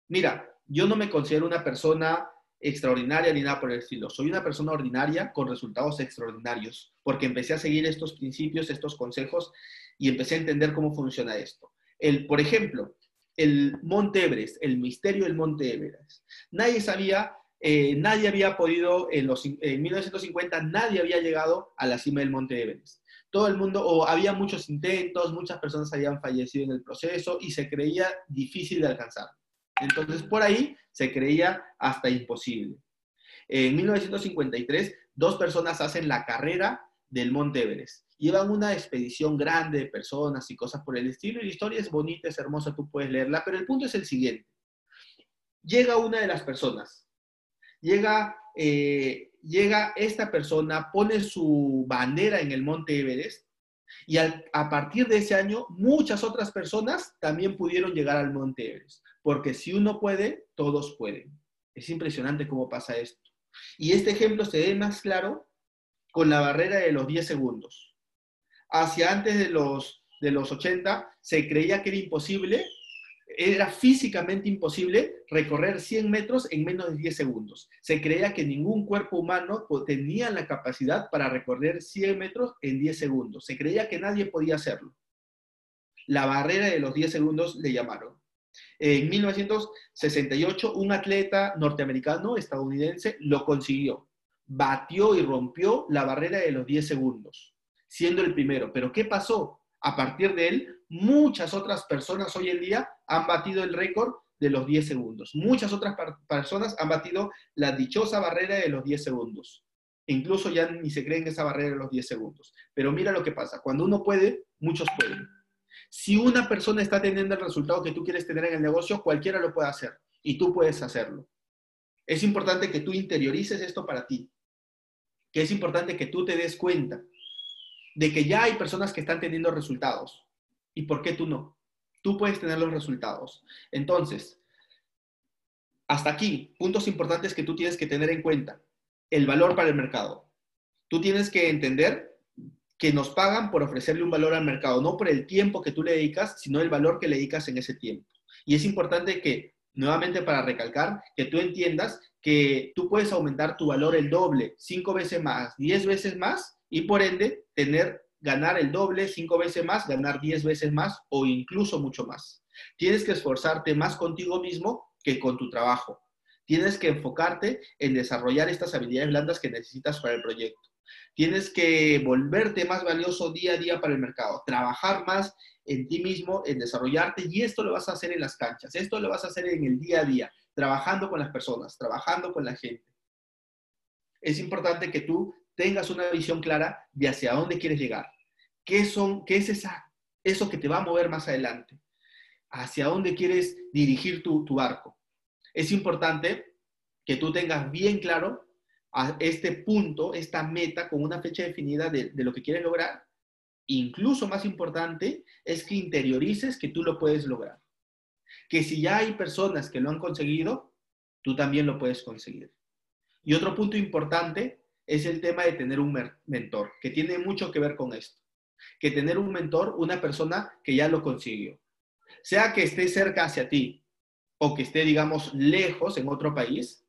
Mira, 0.09 0.55
yo 0.67 0.87
no 0.87 0.97
me 0.97 1.09
considero 1.09 1.47
una 1.47 1.65
persona 1.65 2.29
extraordinaria 2.61 3.33
ni 3.33 3.43
nada 3.43 3.61
por 3.61 3.71
el 3.71 3.79
estilo. 3.79 4.11
Soy 4.11 4.27
una 4.29 4.43
persona 4.43 4.73
ordinaria 4.73 5.33
con 5.33 5.49
resultados 5.49 6.01
extraordinarios, 6.01 6.95
porque 7.03 7.27
empecé 7.27 7.55
a 7.55 7.59
seguir 7.59 7.87
estos 7.87 8.15
principios, 8.15 8.71
estos 8.71 8.97
consejos 8.97 9.53
y 9.99 10.09
empecé 10.09 10.37
a 10.37 10.39
entender 10.39 10.73
cómo 10.73 10.95
funciona 10.95 11.37
esto. 11.37 11.73
El, 11.99 12.27
por 12.27 12.41
ejemplo, 12.41 12.97
el 13.37 13.77
Monte 13.83 14.25
Everest, 14.25 14.57
el 14.61 14.79
misterio 14.79 15.25
del 15.25 15.35
Monte 15.35 15.75
Everest. 15.75 16.25
Nadie 16.51 16.81
sabía, 16.81 17.33
eh, 17.61 17.95
nadie 17.97 18.29
había 18.29 18.57
podido, 18.57 19.09
en, 19.11 19.27
los, 19.27 19.45
en 19.45 19.83
1950, 19.83 20.63
nadie 20.63 21.01
había 21.01 21.21
llegado 21.21 21.75
a 21.77 21.87
la 21.87 21.99
cima 21.99 22.21
del 22.21 22.31
Monte 22.31 22.63
Everest. 22.63 23.03
Todo 23.31 23.49
el 23.49 23.57
mundo, 23.57 23.87
o 23.87 24.07
había 24.07 24.33
muchos 24.33 24.71
intentos, 24.71 25.33
muchas 25.33 25.59
personas 25.59 25.93
habían 25.93 26.21
fallecido 26.21 26.65
en 26.65 26.71
el 26.71 26.83
proceso 26.83 27.39
y 27.41 27.51
se 27.51 27.69
creía 27.69 28.09
difícil 28.29 28.81
de 28.81 28.89
alcanzar. 28.89 29.27
Entonces, 29.81 30.23
por 30.23 30.43
ahí 30.43 30.77
se 30.91 31.13
creía 31.13 31.63
hasta 31.79 32.09
imposible. 32.09 32.77
En 33.49 33.77
1953, 33.77 34.95
dos 35.15 35.37
personas 35.37 35.81
hacen 35.81 36.09
la 36.09 36.25
carrera 36.25 36.81
del 37.09 37.33
Monte 37.33 37.63
Everest. 37.63 38.05
Llevan 38.19 38.51
una 38.51 38.73
expedición 38.73 39.37
grande 39.37 39.79
de 39.81 39.87
personas 39.87 40.51
y 40.51 40.57
cosas 40.57 40.83
por 40.83 40.97
el 40.97 41.09
estilo, 41.09 41.41
y 41.41 41.45
la 41.45 41.51
historia 41.51 41.81
es 41.81 41.91
bonita, 41.91 42.29
es 42.29 42.39
hermosa, 42.39 42.75
tú 42.75 42.91
puedes 42.91 43.11
leerla, 43.11 43.43
pero 43.45 43.59
el 43.59 43.67
punto 43.67 43.87
es 43.87 43.95
el 43.95 44.07
siguiente. 44.07 44.47
Llega 45.63 45.97
una 45.97 46.21
de 46.21 46.27
las 46.27 46.43
personas, 46.43 47.07
llega, 47.81 48.37
eh, 48.57 49.33
llega 49.43 49.93
esta 49.97 50.31
persona, 50.31 50.91
pone 50.93 51.21
su 51.21 51.85
bandera 51.87 52.41
en 52.41 52.53
el 52.53 52.63
Monte 52.63 52.99
Everest, 52.99 53.47
y 54.07 54.17
a 54.17 54.69
partir 54.69 55.07
de 55.07 55.19
ese 55.19 55.35
año, 55.35 55.67
muchas 55.71 56.25
otras 56.25 56.51
personas 56.51 57.15
también 57.21 57.57
pudieron 57.57 57.93
llegar 57.93 58.17
al 58.17 58.33
Monte 58.33 58.73
Everest 58.73 59.06
porque 59.27 59.55
si 59.55 59.73
uno 59.73 59.99
puede, 59.99 60.47
todos 60.55 60.95
pueden. 60.97 61.37
Es 61.75 61.91
impresionante 61.91 62.47
cómo 62.47 62.69
pasa 62.69 62.97
esto. 62.97 63.29
Y 63.77 63.91
este 63.91 64.13
ejemplo 64.13 64.45
se 64.45 64.61
ve 64.61 64.77
más 64.77 65.01
claro 65.01 65.49
con 66.13 66.31
la 66.31 66.41
barrera 66.41 66.79
de 66.79 66.93
los 66.93 67.09
10 67.09 67.27
segundos. 67.27 67.97
Hacia 68.71 69.11
antes 69.11 69.37
de 69.37 69.49
los, 69.49 70.05
de 70.21 70.31
los 70.31 70.53
80 70.53 71.11
se 71.21 71.49
creía 71.49 71.83
que 71.83 71.89
era 71.89 71.99
imposible, 71.99 72.67
era 73.37 73.67
físicamente 73.67 74.49
imposible 74.49 75.17
recorrer 75.29 75.81
100 75.81 76.09
metros 76.09 76.47
en 76.53 76.63
menos 76.63 76.91
de 76.91 76.97
10 76.97 77.17
segundos. 77.17 77.69
Se 77.83 78.01
creía 78.01 78.33
que 78.33 78.45
ningún 78.45 78.87
cuerpo 78.87 79.19
humano 79.19 79.67
tenía 79.89 80.31
la 80.31 80.47
capacidad 80.47 81.11
para 81.11 81.29
recorrer 81.29 81.83
100 81.83 82.17
metros 82.17 82.53
en 82.61 82.79
10 82.79 82.97
segundos. 82.97 83.45
Se 83.45 83.59
creía 83.59 83.89
que 83.89 83.99
nadie 83.99 84.27
podía 84.27 84.55
hacerlo. 84.55 84.95
La 86.07 86.27
barrera 86.27 86.67
de 86.67 86.79
los 86.79 86.95
10 86.95 87.11
segundos 87.11 87.57
le 87.57 87.73
llamaron. 87.73 88.25
En 88.79 89.09
1968, 89.09 90.75
un 90.75 90.93
atleta 90.93 91.55
norteamericano, 91.57 92.37
estadounidense, 92.37 93.17
lo 93.21 93.45
consiguió. 93.45 94.09
Batió 94.47 95.15
y 95.15 95.23
rompió 95.23 95.87
la 95.89 96.05
barrera 96.05 96.39
de 96.39 96.53
los 96.53 96.67
10 96.67 96.87
segundos, 96.87 97.55
siendo 97.89 98.23
el 98.23 98.35
primero. 98.35 98.73
Pero 98.73 98.93
¿qué 98.93 99.05
pasó? 99.05 99.61
A 99.81 99.97
partir 99.97 100.35
de 100.35 100.49
él, 100.49 100.77
muchas 100.89 101.55
otras 101.55 101.85
personas 101.85 102.35
hoy 102.37 102.51
en 102.51 102.61
día 102.61 102.89
han 103.07 103.27
batido 103.27 103.63
el 103.65 103.73
récord 103.73 104.15
de 104.39 104.51
los 104.51 104.67
10 104.67 104.87
segundos. 104.87 105.31
Muchas 105.35 105.73
otras 105.73 105.97
personas 106.29 106.77
han 106.79 106.89
batido 106.89 107.31
la 107.55 107.73
dichosa 107.73 108.21
barrera 108.21 108.57
de 108.57 108.69
los 108.69 108.85
10 108.85 109.03
segundos. 109.03 109.65
Incluso 110.09 110.51
ya 110.51 110.71
ni 110.71 110.91
se 110.91 111.05
creen 111.05 111.27
esa 111.27 111.45
barrera 111.45 111.71
de 111.71 111.77
los 111.77 111.91
10 111.91 112.07
segundos. 112.07 112.53
Pero 112.75 112.93
mira 112.93 113.13
lo 113.13 113.25
que 113.25 113.33
pasa. 113.33 113.61
Cuando 113.61 113.85
uno 113.85 114.03
puede, 114.03 114.45
muchos 114.61 114.89
pueden. 114.99 115.27
Si 115.89 116.17
una 116.17 116.49
persona 116.49 116.83
está 116.83 117.01
teniendo 117.01 117.35
el 117.35 117.41
resultado 117.41 117.83
que 117.83 117.93
tú 117.93 118.05
quieres 118.05 118.27
tener 118.27 118.45
en 118.47 118.55
el 118.55 118.63
negocio, 118.63 119.03
cualquiera 119.03 119.41
lo 119.41 119.53
puede 119.53 119.69
hacer 119.69 119.99
y 120.23 120.39
tú 120.39 120.53
puedes 120.53 120.83
hacerlo. 120.83 121.29
Es 122.07 122.23
importante 122.23 122.71
que 122.71 122.81
tú 122.81 122.93
interiorices 122.93 123.61
esto 123.61 123.85
para 123.85 124.07
ti, 124.07 124.31
que 125.33 125.43
es 125.43 125.51
importante 125.51 125.97
que 125.97 126.07
tú 126.07 126.25
te 126.25 126.37
des 126.37 126.57
cuenta 126.57 127.03
de 127.95 128.13
que 128.13 128.25
ya 128.25 128.45
hay 128.45 128.55
personas 128.55 128.93
que 128.93 129.01
están 129.01 129.21
teniendo 129.21 129.51
resultados. 129.51 130.25
¿Y 130.75 130.83
por 130.83 131.03
qué 131.03 131.13
tú 131.13 131.27
no? 131.27 131.59
Tú 132.03 132.19
puedes 132.19 132.39
tener 132.39 132.59
los 132.59 132.71
resultados. 132.71 133.43
Entonces, 133.73 134.41
hasta 135.89 136.11
aquí, 136.11 136.55
puntos 136.59 136.89
importantes 136.89 137.35
que 137.35 137.43
tú 137.43 137.57
tienes 137.57 137.77
que 137.77 137.87
tener 137.87 138.11
en 138.11 138.23
cuenta. 138.23 138.61
El 139.11 139.27
valor 139.27 139.57
para 139.57 139.69
el 139.69 139.75
mercado. 139.75 140.29
Tú 140.89 141.01
tienes 141.01 141.31
que 141.31 141.49
entender 141.49 142.16
que 142.79 142.93
nos 142.93 143.11
pagan 143.11 143.51
por 143.51 143.63
ofrecerle 143.63 144.03
un 144.03 144.11
valor 144.11 144.35
al 144.35 144.45
mercado, 144.45 144.83
no 144.83 144.97
por 144.97 145.09
el 145.09 145.27
tiempo 145.27 145.63
que 145.63 145.73
tú 145.73 145.83
le 145.83 145.93
dedicas, 145.93 146.41
sino 146.41 146.61
el 146.61 146.69
valor 146.69 146.99
que 146.99 147.09
le 147.09 147.17
dedicas 147.17 147.49
en 147.49 147.59
ese 147.59 147.75
tiempo. 147.75 148.07
Y 148.45 148.55
es 148.55 148.65
importante 148.65 149.21
que, 149.21 149.55
nuevamente 149.75 150.23
para 150.23 150.43
recalcar, 150.43 151.01
que 151.15 151.27
tú 151.27 151.39
entiendas 151.39 152.01
que 152.21 152.73
tú 152.75 152.89
puedes 152.89 153.13
aumentar 153.13 153.57
tu 153.57 153.67
valor 153.67 153.95
el 153.95 154.11
doble, 154.11 154.55
cinco 154.59 154.93
veces 154.93 155.23
más, 155.23 155.55
diez 155.57 155.87
veces 155.87 156.17
más, 156.17 156.59
y 156.69 156.83
por 156.83 157.01
ende 157.01 157.45
tener, 157.55 158.03
ganar 158.21 158.59
el 158.59 158.73
doble, 158.73 159.09
cinco 159.09 159.39
veces 159.39 159.65
más, 159.65 159.87
ganar 159.87 160.21
diez 160.21 160.43
veces 160.43 160.73
más 160.73 160.99
o 161.09 161.25
incluso 161.25 161.79
mucho 161.79 162.05
más. 162.05 162.43
Tienes 162.77 163.05
que 163.05 163.13
esforzarte 163.13 163.75
más 163.75 163.97
contigo 163.97 164.41
mismo 164.41 164.93
que 165.03 165.21
con 165.21 165.37
tu 165.39 165.49
trabajo. 165.51 166.01
Tienes 166.47 166.79
que 166.79 166.89
enfocarte 166.89 167.61
en 167.79 167.95
desarrollar 167.95 168.49
estas 168.49 168.75
habilidades 168.75 169.11
blandas 169.11 169.41
que 169.41 169.51
necesitas 169.51 170.01
para 170.01 170.15
el 170.15 170.23
proyecto. 170.23 170.61
Tienes 171.15 171.51
que 171.51 171.99
volverte 172.05 172.65
más 172.65 172.85
valioso 172.85 173.33
día 173.33 173.55
a 173.55 173.57
día 173.57 173.81
para 173.81 173.95
el 173.95 174.01
mercado, 174.01 174.43
trabajar 174.47 175.07
más 175.07 175.35
en 175.65 175.89
ti 175.89 176.03
mismo, 176.03 176.43
en 176.47 176.59
desarrollarte 176.59 177.25
y 177.29 177.43
esto 177.43 177.65
lo 177.65 177.73
vas 177.73 177.89
a 177.89 177.93
hacer 177.93 178.13
en 178.13 178.21
las 178.21 178.37
canchas, 178.37 178.75
esto 178.75 179.01
lo 179.01 179.09
vas 179.09 179.25
a 179.25 179.29
hacer 179.29 179.47
en 179.49 179.65
el 179.65 179.81
día 179.81 180.01
a 180.01 180.05
día, 180.05 180.33
trabajando 180.55 181.11
con 181.11 181.19
las 181.19 181.31
personas, 181.31 181.77
trabajando 181.77 182.33
con 182.33 182.45
la 182.45 182.55
gente. 182.55 182.85
Es 184.21 184.39
importante 184.39 184.91
que 184.91 185.01
tú 185.01 185.35
tengas 185.55 185.91
una 185.91 186.11
visión 186.11 186.41
clara 186.41 186.89
de 186.93 187.09
hacia 187.09 187.33
dónde 187.33 187.59
quieres 187.59 187.79
llegar. 187.79 188.11
¿Qué, 188.65 188.85
son, 188.85 189.25
qué 189.25 189.37
es 189.37 189.49
esa, 189.49 189.93
eso 190.23 190.49
que 190.49 190.59
te 190.59 190.69
va 190.69 190.79
a 190.79 190.85
mover 190.85 191.09
más 191.09 191.29
adelante? 191.29 191.79
¿Hacia 192.51 192.87
dónde 192.87 193.15
quieres 193.15 193.57
dirigir 193.73 194.23
tu, 194.23 194.45
tu 194.45 194.57
barco? 194.57 194.99
Es 195.53 195.73
importante 195.73 196.57
que 197.05 197.17
tú 197.17 197.33
tengas 197.33 197.71
bien 197.71 197.99
claro 197.99 198.46
a 198.99 199.15
este 199.21 199.53
punto, 199.53 200.15
esta 200.15 200.43
meta 200.43 200.89
con 200.89 201.03
una 201.03 201.21
fecha 201.21 201.43
definida 201.43 201.91
de, 201.91 202.13
lo 202.15 202.33
que 202.33 202.43
quieres 202.43 202.63
lograr, 202.63 203.05
incluso 203.67 204.27
más 204.27 204.47
importante 204.47 205.23
es 205.45 205.65
que 205.65 205.75
interiorices 205.75 206.59
que 206.59 206.69
tú 206.69 206.83
lo 206.83 206.99
puedes 206.99 207.27
lograr. 207.27 207.61
Que 208.49 208.63
si 208.63 208.81
ya 208.81 208.97
hay 208.97 209.13
personas 209.13 209.69
que 209.69 209.83
lo 209.83 209.91
han 209.91 209.99
conseguido, 209.99 210.73
tú 211.21 211.37
también 211.37 211.67
lo 211.67 211.79
puedes 211.79 212.03
conseguir. 212.03 212.51
Y 213.23 213.35
otro 213.35 213.55
punto 213.55 213.77
importante 213.77 214.63
es 214.87 215.05
el 215.05 215.21
tema 215.21 215.45
de 215.45 215.53
tener 215.53 215.79
un 215.79 215.95
mentor, 216.25 216.73
que 216.81 216.89
tiene 216.89 217.19
mucho 217.19 217.53
que 217.53 217.61
ver 217.61 217.77
con 217.77 217.93
esto. 217.93 218.23
Que 218.81 218.93
tener 218.93 219.19
un 219.19 219.31
mentor, 219.31 219.75
una 219.77 220.01
persona 220.01 220.59
que 220.65 220.75
ya 220.75 220.89
lo 220.89 221.03
consiguió. 221.03 221.61
Sea 222.23 222.55
que 222.55 222.63
esté 222.63 222.89
cerca 222.89 223.27
hacia 223.27 223.47
ti 223.47 223.85
o 224.39 224.55
que 224.55 224.63
esté, 224.63 224.87
digamos, 224.87 225.35
lejos 225.35 225.99
en 225.99 226.09
otro 226.09 226.35
país, 226.35 226.86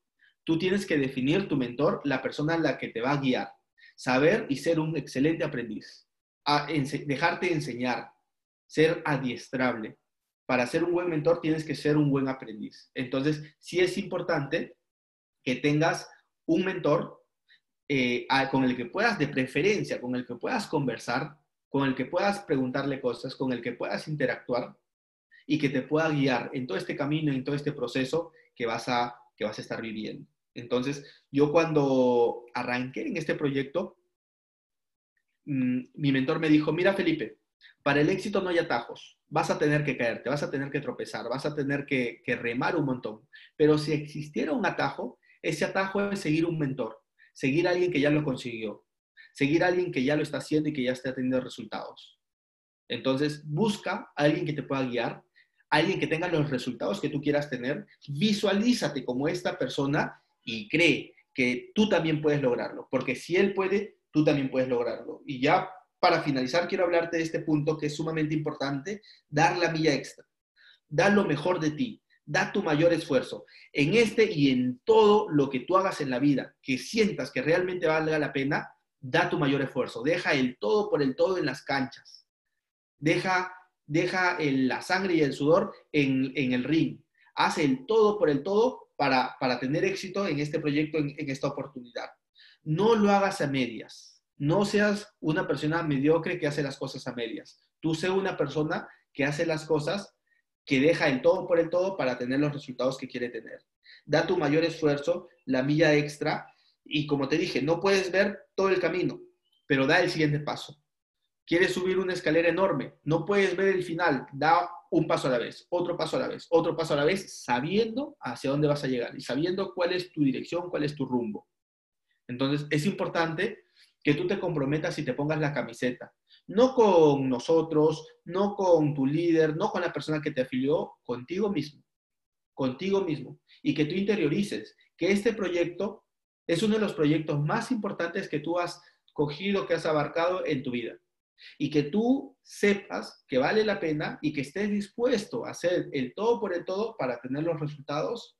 Tú 0.47 0.57
tienes 0.57 0.85
que 0.85 0.97
definir 0.97 1.49
tu 1.49 1.57
mentor, 1.57 1.99
la 2.05 2.21
persona 2.21 2.53
a 2.53 2.57
la 2.57 2.77
que 2.77 2.87
te 2.87 3.01
va 3.01 3.11
a 3.11 3.17
guiar, 3.19 3.51
saber 3.97 4.45
y 4.47 4.55
ser 4.55 4.79
un 4.79 4.95
excelente 4.95 5.43
aprendiz, 5.43 6.07
dejarte 7.05 7.51
enseñar, 7.51 8.11
ser 8.65 9.01
adiestrable. 9.03 9.97
Para 10.45 10.65
ser 10.65 10.85
un 10.85 10.93
buen 10.93 11.09
mentor 11.09 11.41
tienes 11.41 11.65
que 11.65 11.75
ser 11.75 11.97
un 11.97 12.09
buen 12.09 12.29
aprendiz. 12.29 12.89
Entonces, 12.93 13.43
sí 13.59 13.81
es 13.81 13.97
importante 13.97 14.77
que 15.43 15.57
tengas 15.57 16.09
un 16.45 16.63
mentor 16.63 17.25
eh, 17.89 18.25
con 18.49 18.63
el 18.63 18.77
que 18.77 18.85
puedas, 18.85 19.19
de 19.19 19.27
preferencia, 19.27 19.99
con 19.99 20.15
el 20.15 20.25
que 20.25 20.35
puedas 20.35 20.65
conversar, 20.67 21.37
con 21.67 21.85
el 21.85 21.93
que 21.93 22.05
puedas 22.05 22.39
preguntarle 22.39 23.01
cosas, 23.01 23.35
con 23.35 23.51
el 23.51 23.61
que 23.61 23.73
puedas 23.73 24.07
interactuar 24.07 24.77
y 25.45 25.59
que 25.59 25.67
te 25.67 25.81
pueda 25.81 26.07
guiar 26.07 26.51
en 26.53 26.65
todo 26.65 26.77
este 26.77 26.95
camino, 26.95 27.33
en 27.33 27.43
todo 27.43 27.53
este 27.53 27.73
proceso 27.73 28.31
que 28.55 28.65
vas 28.65 28.87
a, 28.87 29.13
que 29.35 29.43
vas 29.43 29.57
a 29.57 29.61
estar 29.61 29.81
viviendo. 29.81 30.25
Entonces, 30.57 31.05
yo 31.31 31.51
cuando 31.51 32.45
arranqué 32.53 33.07
en 33.07 33.15
este 33.15 33.35
proyecto, 33.35 33.97
mm, 35.45 35.79
mi 35.93 36.11
mentor 36.11 36.39
me 36.39 36.49
dijo, 36.49 36.73
mira 36.73 36.93
Felipe, 36.93 37.37
para 37.83 38.01
el 38.01 38.09
éxito 38.09 38.41
no 38.41 38.49
hay 38.49 38.57
atajos, 38.57 39.19
vas 39.27 39.51
a 39.51 39.59
tener 39.59 39.83
que 39.83 39.95
caerte, 39.95 40.29
vas 40.29 40.41
a 40.41 40.49
tener 40.49 40.71
que 40.71 40.81
tropezar, 40.81 41.29
vas 41.29 41.45
a 41.45 41.55
tener 41.55 41.85
que, 41.85 42.21
que 42.25 42.35
remar 42.35 42.75
un 42.75 42.85
montón, 42.85 43.21
pero 43.55 43.77
si 43.77 43.93
existiera 43.93 44.51
un 44.51 44.65
atajo, 44.65 45.19
ese 45.43 45.63
atajo 45.63 46.09
es 46.09 46.19
seguir 46.19 46.45
un 46.45 46.57
mentor, 46.57 47.03
seguir 47.33 47.67
a 47.67 47.71
alguien 47.71 47.91
que 47.91 47.99
ya 47.99 48.09
lo 48.09 48.23
consiguió, 48.23 48.83
seguir 49.33 49.63
a 49.63 49.67
alguien 49.67 49.91
que 49.91 50.03
ya 50.03 50.15
lo 50.15 50.23
está 50.23 50.39
haciendo 50.39 50.69
y 50.69 50.73
que 50.73 50.83
ya 50.83 50.93
está 50.93 51.13
teniendo 51.13 51.39
resultados. 51.39 52.19
Entonces, 52.87 53.47
busca 53.47 54.11
a 54.15 54.23
alguien 54.23 54.45
que 54.45 54.53
te 54.53 54.63
pueda 54.63 54.83
guiar, 54.83 55.23
alguien 55.69 55.99
que 55.99 56.07
tenga 56.07 56.27
los 56.29 56.49
resultados 56.49 56.99
que 56.99 57.09
tú 57.09 57.21
quieras 57.21 57.47
tener, 57.47 57.85
visualízate 58.07 59.05
como 59.05 59.27
esta 59.27 59.55
persona 59.55 60.19
y 60.47 60.69
cree 60.69 61.13
que 61.33 61.71
tú 61.75 61.89
también 61.89 62.21
puedes 62.21 62.41
lograrlo, 62.41 62.87
porque 62.89 63.15
si 63.15 63.35
él 63.35 63.53
puede, 63.53 63.97
tú 64.11 64.23
también 64.23 64.49
puedes 64.49 64.69
lograrlo. 64.69 65.21
Y 65.25 65.41
ya 65.41 65.69
para 65.99 66.21
finalizar, 66.23 66.67
quiero 66.67 66.85
hablarte 66.85 67.17
de 67.17 67.23
este 67.23 67.41
punto 67.41 67.77
que 67.77 67.87
es 67.87 67.95
sumamente 67.95 68.33
importante, 68.33 69.01
dar 69.27 69.57
la 69.57 69.71
milla 69.71 69.93
extra. 69.93 70.25
Dar 70.87 71.11
lo 71.11 71.25
mejor 71.25 71.59
de 71.59 71.71
ti, 71.71 72.01
da 72.25 72.51
tu 72.51 72.63
mayor 72.63 72.93
esfuerzo 72.93 73.45
en 73.73 73.93
este 73.93 74.31
y 74.31 74.51
en 74.51 74.79
todo 74.85 75.27
lo 75.29 75.49
que 75.49 75.61
tú 75.61 75.75
hagas 75.75 75.99
en 75.99 76.09
la 76.09 76.19
vida, 76.19 76.55
que 76.61 76.77
sientas 76.77 77.29
que 77.29 77.41
realmente 77.41 77.87
valga 77.87 78.17
la 78.17 78.31
pena, 78.31 78.69
da 78.99 79.29
tu 79.29 79.37
mayor 79.37 79.61
esfuerzo, 79.61 80.01
deja 80.01 80.33
el 80.33 80.57
todo 80.59 80.89
por 80.89 81.01
el 81.01 81.15
todo 81.15 81.37
en 81.37 81.45
las 81.45 81.63
canchas, 81.63 82.25
deja, 82.99 83.53
deja 83.85 84.37
la 84.39 84.81
sangre 84.81 85.15
y 85.15 85.21
el 85.21 85.33
sudor 85.33 85.73
en, 85.91 86.31
el 86.35 86.63
ring, 86.63 87.01
haz 87.35 87.57
el 87.57 87.85
todo 87.85 88.17
por 88.17 88.29
el 88.29 88.43
todo 88.43 88.86
para, 88.97 89.37
para 89.39 89.59
tener 89.59 89.85
éxito 89.85 90.27
en 90.27 90.39
este 90.39 90.59
proyecto, 90.59 90.97
en, 90.97 91.15
esta 91.29 91.47
oportunidad. 91.47 92.09
No 92.63 92.95
lo 92.95 93.11
hagas 93.11 93.39
a 93.39 93.47
medias, 93.47 94.21
no 94.35 94.65
seas 94.65 95.15
una 95.21 95.47
persona 95.47 95.83
mediocre 95.83 96.37
que 96.37 96.47
hace 96.47 96.63
las 96.63 96.77
cosas 96.77 97.07
a 97.07 97.13
medias, 97.13 97.63
tú 97.79 97.95
sé 97.95 98.09
una 98.09 98.35
persona 98.35 98.87
que 99.13 99.23
hace 99.23 99.45
las 99.45 99.65
cosas 99.65 100.13
que 100.65 100.81
deja 100.81 101.07
el 101.07 101.21
todo 101.21 101.47
por 101.47 101.59
el 101.59 101.69
todo 101.69 101.95
para 101.95 102.17
tener 102.17 102.39
los 102.39 102.51
resultados 102.51 102.97
que 102.97 103.07
quiere 103.07 103.29
tener. 103.29 103.65
Da 104.05 104.27
tu 104.27 104.35
mayor 104.35 104.65
esfuerzo, 104.65 105.29
la 105.45 105.63
milla 105.63 105.93
extra, 105.93 106.53
y 106.83 107.07
como 107.07 107.29
te 107.29 107.37
dije, 107.37 107.61
no 107.61 107.79
puedes 107.79 108.11
ver 108.11 108.47
todo 108.53 108.69
el 108.69 108.79
camino, 108.79 109.21
pero 109.65 109.87
da 109.87 110.01
el 110.01 110.09
siguiente 110.09 110.41
paso. 110.41 110.81
Quieres 111.45 111.73
subir 111.73 111.97
una 111.99 112.13
escalera 112.13 112.49
enorme, 112.49 112.95
no 113.03 113.23
puedes 113.25 113.55
ver 113.55 113.69
el 113.69 113.83
final, 113.83 114.27
da 114.33 114.69
un 114.91 115.07
paso 115.07 115.27
a 115.27 115.31
la 115.31 115.37
vez, 115.37 115.67
otro 115.69 115.97
paso 115.97 116.17
a 116.17 116.21
la 116.21 116.27
vez, 116.27 116.47
otro 116.49 116.75
paso 116.75 116.93
a 116.93 116.97
la 116.97 117.05
vez, 117.05 117.43
sabiendo 117.43 118.17
hacia 118.21 118.49
dónde 118.49 118.67
vas 118.67 118.83
a 118.83 118.87
llegar 118.87 119.15
y 119.17 119.21
sabiendo 119.21 119.73
cuál 119.73 119.93
es 119.93 120.11
tu 120.11 120.23
dirección, 120.23 120.69
cuál 120.69 120.83
es 120.83 120.95
tu 120.95 121.05
rumbo. 121.05 121.47
Entonces, 122.27 122.67
es 122.69 122.85
importante 122.85 123.65
que 124.03 124.13
tú 124.13 124.27
te 124.27 124.39
comprometas 124.39 124.97
y 124.99 125.03
te 125.03 125.13
pongas 125.13 125.39
la 125.39 125.53
camiseta. 125.53 126.13
No 126.47 126.73
con 126.73 127.29
nosotros, 127.29 128.07
no 128.25 128.55
con 128.55 128.93
tu 128.93 129.05
líder, 129.05 129.55
no 129.55 129.69
con 129.69 129.81
la 129.81 129.91
persona 129.91 130.21
que 130.21 130.31
te 130.31 130.41
afilió, 130.41 130.93
contigo 131.03 131.49
mismo. 131.49 131.83
Contigo 132.53 133.01
mismo. 133.01 133.39
Y 133.61 133.73
que 133.73 133.85
tú 133.85 133.95
interiorices 133.95 134.75
que 134.95 135.11
este 135.11 135.33
proyecto 135.33 136.05
es 136.47 136.63
uno 136.63 136.75
de 136.75 136.81
los 136.81 136.93
proyectos 136.93 137.39
más 137.41 137.71
importantes 137.71 138.29
que 138.29 138.39
tú 138.39 138.57
has 138.57 138.81
cogido, 139.13 139.67
que 139.67 139.73
has 139.73 139.85
abarcado 139.85 140.45
en 140.45 140.63
tu 140.63 140.71
vida. 140.71 140.97
Y 141.57 141.69
que 141.69 141.83
tú 141.83 142.37
sepas 142.41 143.23
que 143.27 143.37
vale 143.37 143.63
la 143.63 143.79
pena 143.79 144.19
y 144.21 144.33
que 144.33 144.41
estés 144.41 144.69
dispuesto 144.69 145.45
a 145.45 145.51
hacer 145.51 145.89
el 145.93 146.13
todo 146.13 146.39
por 146.39 146.53
el 146.53 146.65
todo 146.65 146.95
para 146.97 147.19
tener 147.19 147.43
los 147.43 147.59
resultados, 147.59 148.37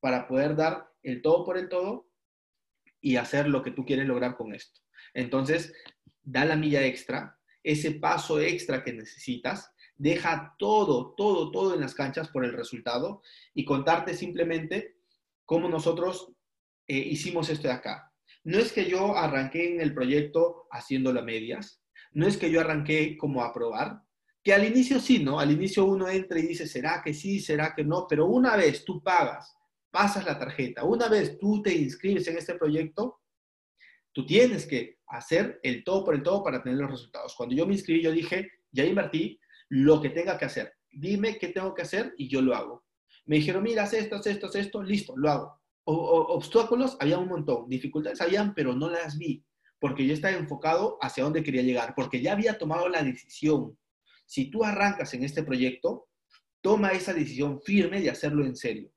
para 0.00 0.26
poder 0.26 0.56
dar 0.56 0.88
el 1.02 1.22
todo 1.22 1.44
por 1.44 1.58
el 1.58 1.68
todo 1.68 2.08
y 3.00 3.16
hacer 3.16 3.48
lo 3.48 3.62
que 3.62 3.70
tú 3.70 3.84
quieres 3.84 4.06
lograr 4.06 4.36
con 4.36 4.54
esto. 4.54 4.80
Entonces, 5.14 5.72
da 6.22 6.44
la 6.44 6.56
milla 6.56 6.84
extra, 6.84 7.38
ese 7.62 7.92
paso 7.92 8.40
extra 8.40 8.84
que 8.84 8.92
necesitas, 8.92 9.70
deja 9.96 10.54
todo, 10.58 11.14
todo, 11.14 11.50
todo 11.50 11.74
en 11.74 11.80
las 11.80 11.94
canchas 11.94 12.28
por 12.28 12.44
el 12.44 12.52
resultado 12.52 13.22
y 13.54 13.64
contarte 13.64 14.14
simplemente 14.14 14.96
cómo 15.44 15.68
nosotros 15.68 16.32
eh, 16.86 16.96
hicimos 16.96 17.50
esto 17.50 17.68
de 17.68 17.74
acá. 17.74 18.12
No 18.44 18.58
es 18.58 18.72
que 18.72 18.88
yo 18.88 19.16
arranqué 19.16 19.74
en 19.74 19.80
el 19.80 19.92
proyecto 19.92 20.66
haciéndolo 20.70 21.20
a 21.20 21.24
medias, 21.24 21.79
no 22.12 22.26
es 22.26 22.36
que 22.36 22.50
yo 22.50 22.60
arranqué 22.60 23.16
como 23.16 23.42
a 23.42 23.52
probar, 23.52 24.02
que 24.42 24.54
al 24.54 24.66
inicio 24.66 25.00
sí, 25.00 25.22
¿no? 25.22 25.38
Al 25.38 25.50
inicio 25.50 25.84
uno 25.84 26.08
entra 26.08 26.38
y 26.38 26.46
dice, 26.46 26.66
¿será 26.66 27.02
que 27.04 27.12
sí? 27.12 27.40
¿Será 27.40 27.74
que 27.74 27.84
no? 27.84 28.06
Pero 28.08 28.26
una 28.26 28.56
vez 28.56 28.84
tú 28.84 29.02
pagas, 29.02 29.54
pasas 29.90 30.24
la 30.24 30.38
tarjeta, 30.38 30.84
una 30.84 31.08
vez 31.08 31.38
tú 31.38 31.62
te 31.62 31.74
inscribes 31.74 32.26
en 32.28 32.38
este 32.38 32.54
proyecto, 32.54 33.20
tú 34.12 34.24
tienes 34.26 34.66
que 34.66 34.98
hacer 35.06 35.60
el 35.62 35.84
todo 35.84 36.04
por 36.04 36.14
el 36.14 36.22
todo 36.22 36.42
para 36.42 36.62
tener 36.62 36.78
los 36.78 36.90
resultados. 36.90 37.34
Cuando 37.36 37.54
yo 37.54 37.66
me 37.66 37.74
inscribí, 37.74 38.02
yo 38.02 38.12
dije, 38.12 38.50
ya 38.72 38.84
invertí 38.84 39.38
lo 39.68 40.00
que 40.00 40.10
tenga 40.10 40.38
que 40.38 40.46
hacer. 40.46 40.72
Dime 40.90 41.38
qué 41.38 41.48
tengo 41.48 41.74
que 41.74 41.82
hacer 41.82 42.14
y 42.16 42.28
yo 42.28 42.40
lo 42.40 42.54
hago. 42.54 42.84
Me 43.26 43.36
dijeron, 43.36 43.62
mira, 43.62 43.84
haz 43.84 43.92
esto, 43.92 44.16
haz 44.16 44.26
esto, 44.26 44.46
haz 44.46 44.54
esto, 44.56 44.82
listo, 44.82 45.16
lo 45.16 45.30
hago 45.30 45.60
obstáculos 45.84 46.96
había 47.00 47.18
un 47.18 47.28
montón, 47.28 47.68
dificultades 47.68 48.20
habían, 48.20 48.54
pero 48.54 48.74
no 48.74 48.88
las 48.88 49.18
vi, 49.18 49.44
porque 49.80 50.06
yo 50.06 50.12
estaba 50.14 50.36
enfocado 50.36 50.98
hacia 51.00 51.24
dónde 51.24 51.42
quería 51.42 51.62
llegar, 51.62 51.94
porque 51.96 52.20
ya 52.20 52.32
había 52.32 52.58
tomado 52.58 52.88
la 52.88 53.02
decisión. 53.02 53.78
Si 54.26 54.50
tú 54.50 54.62
arrancas 54.62 55.14
en 55.14 55.24
este 55.24 55.42
proyecto, 55.42 56.08
toma 56.60 56.90
esa 56.90 57.14
decisión 57.14 57.60
firme 57.62 58.00
de 58.00 58.10
hacerlo 58.10 58.44
en 58.44 58.54
serio 58.54 58.92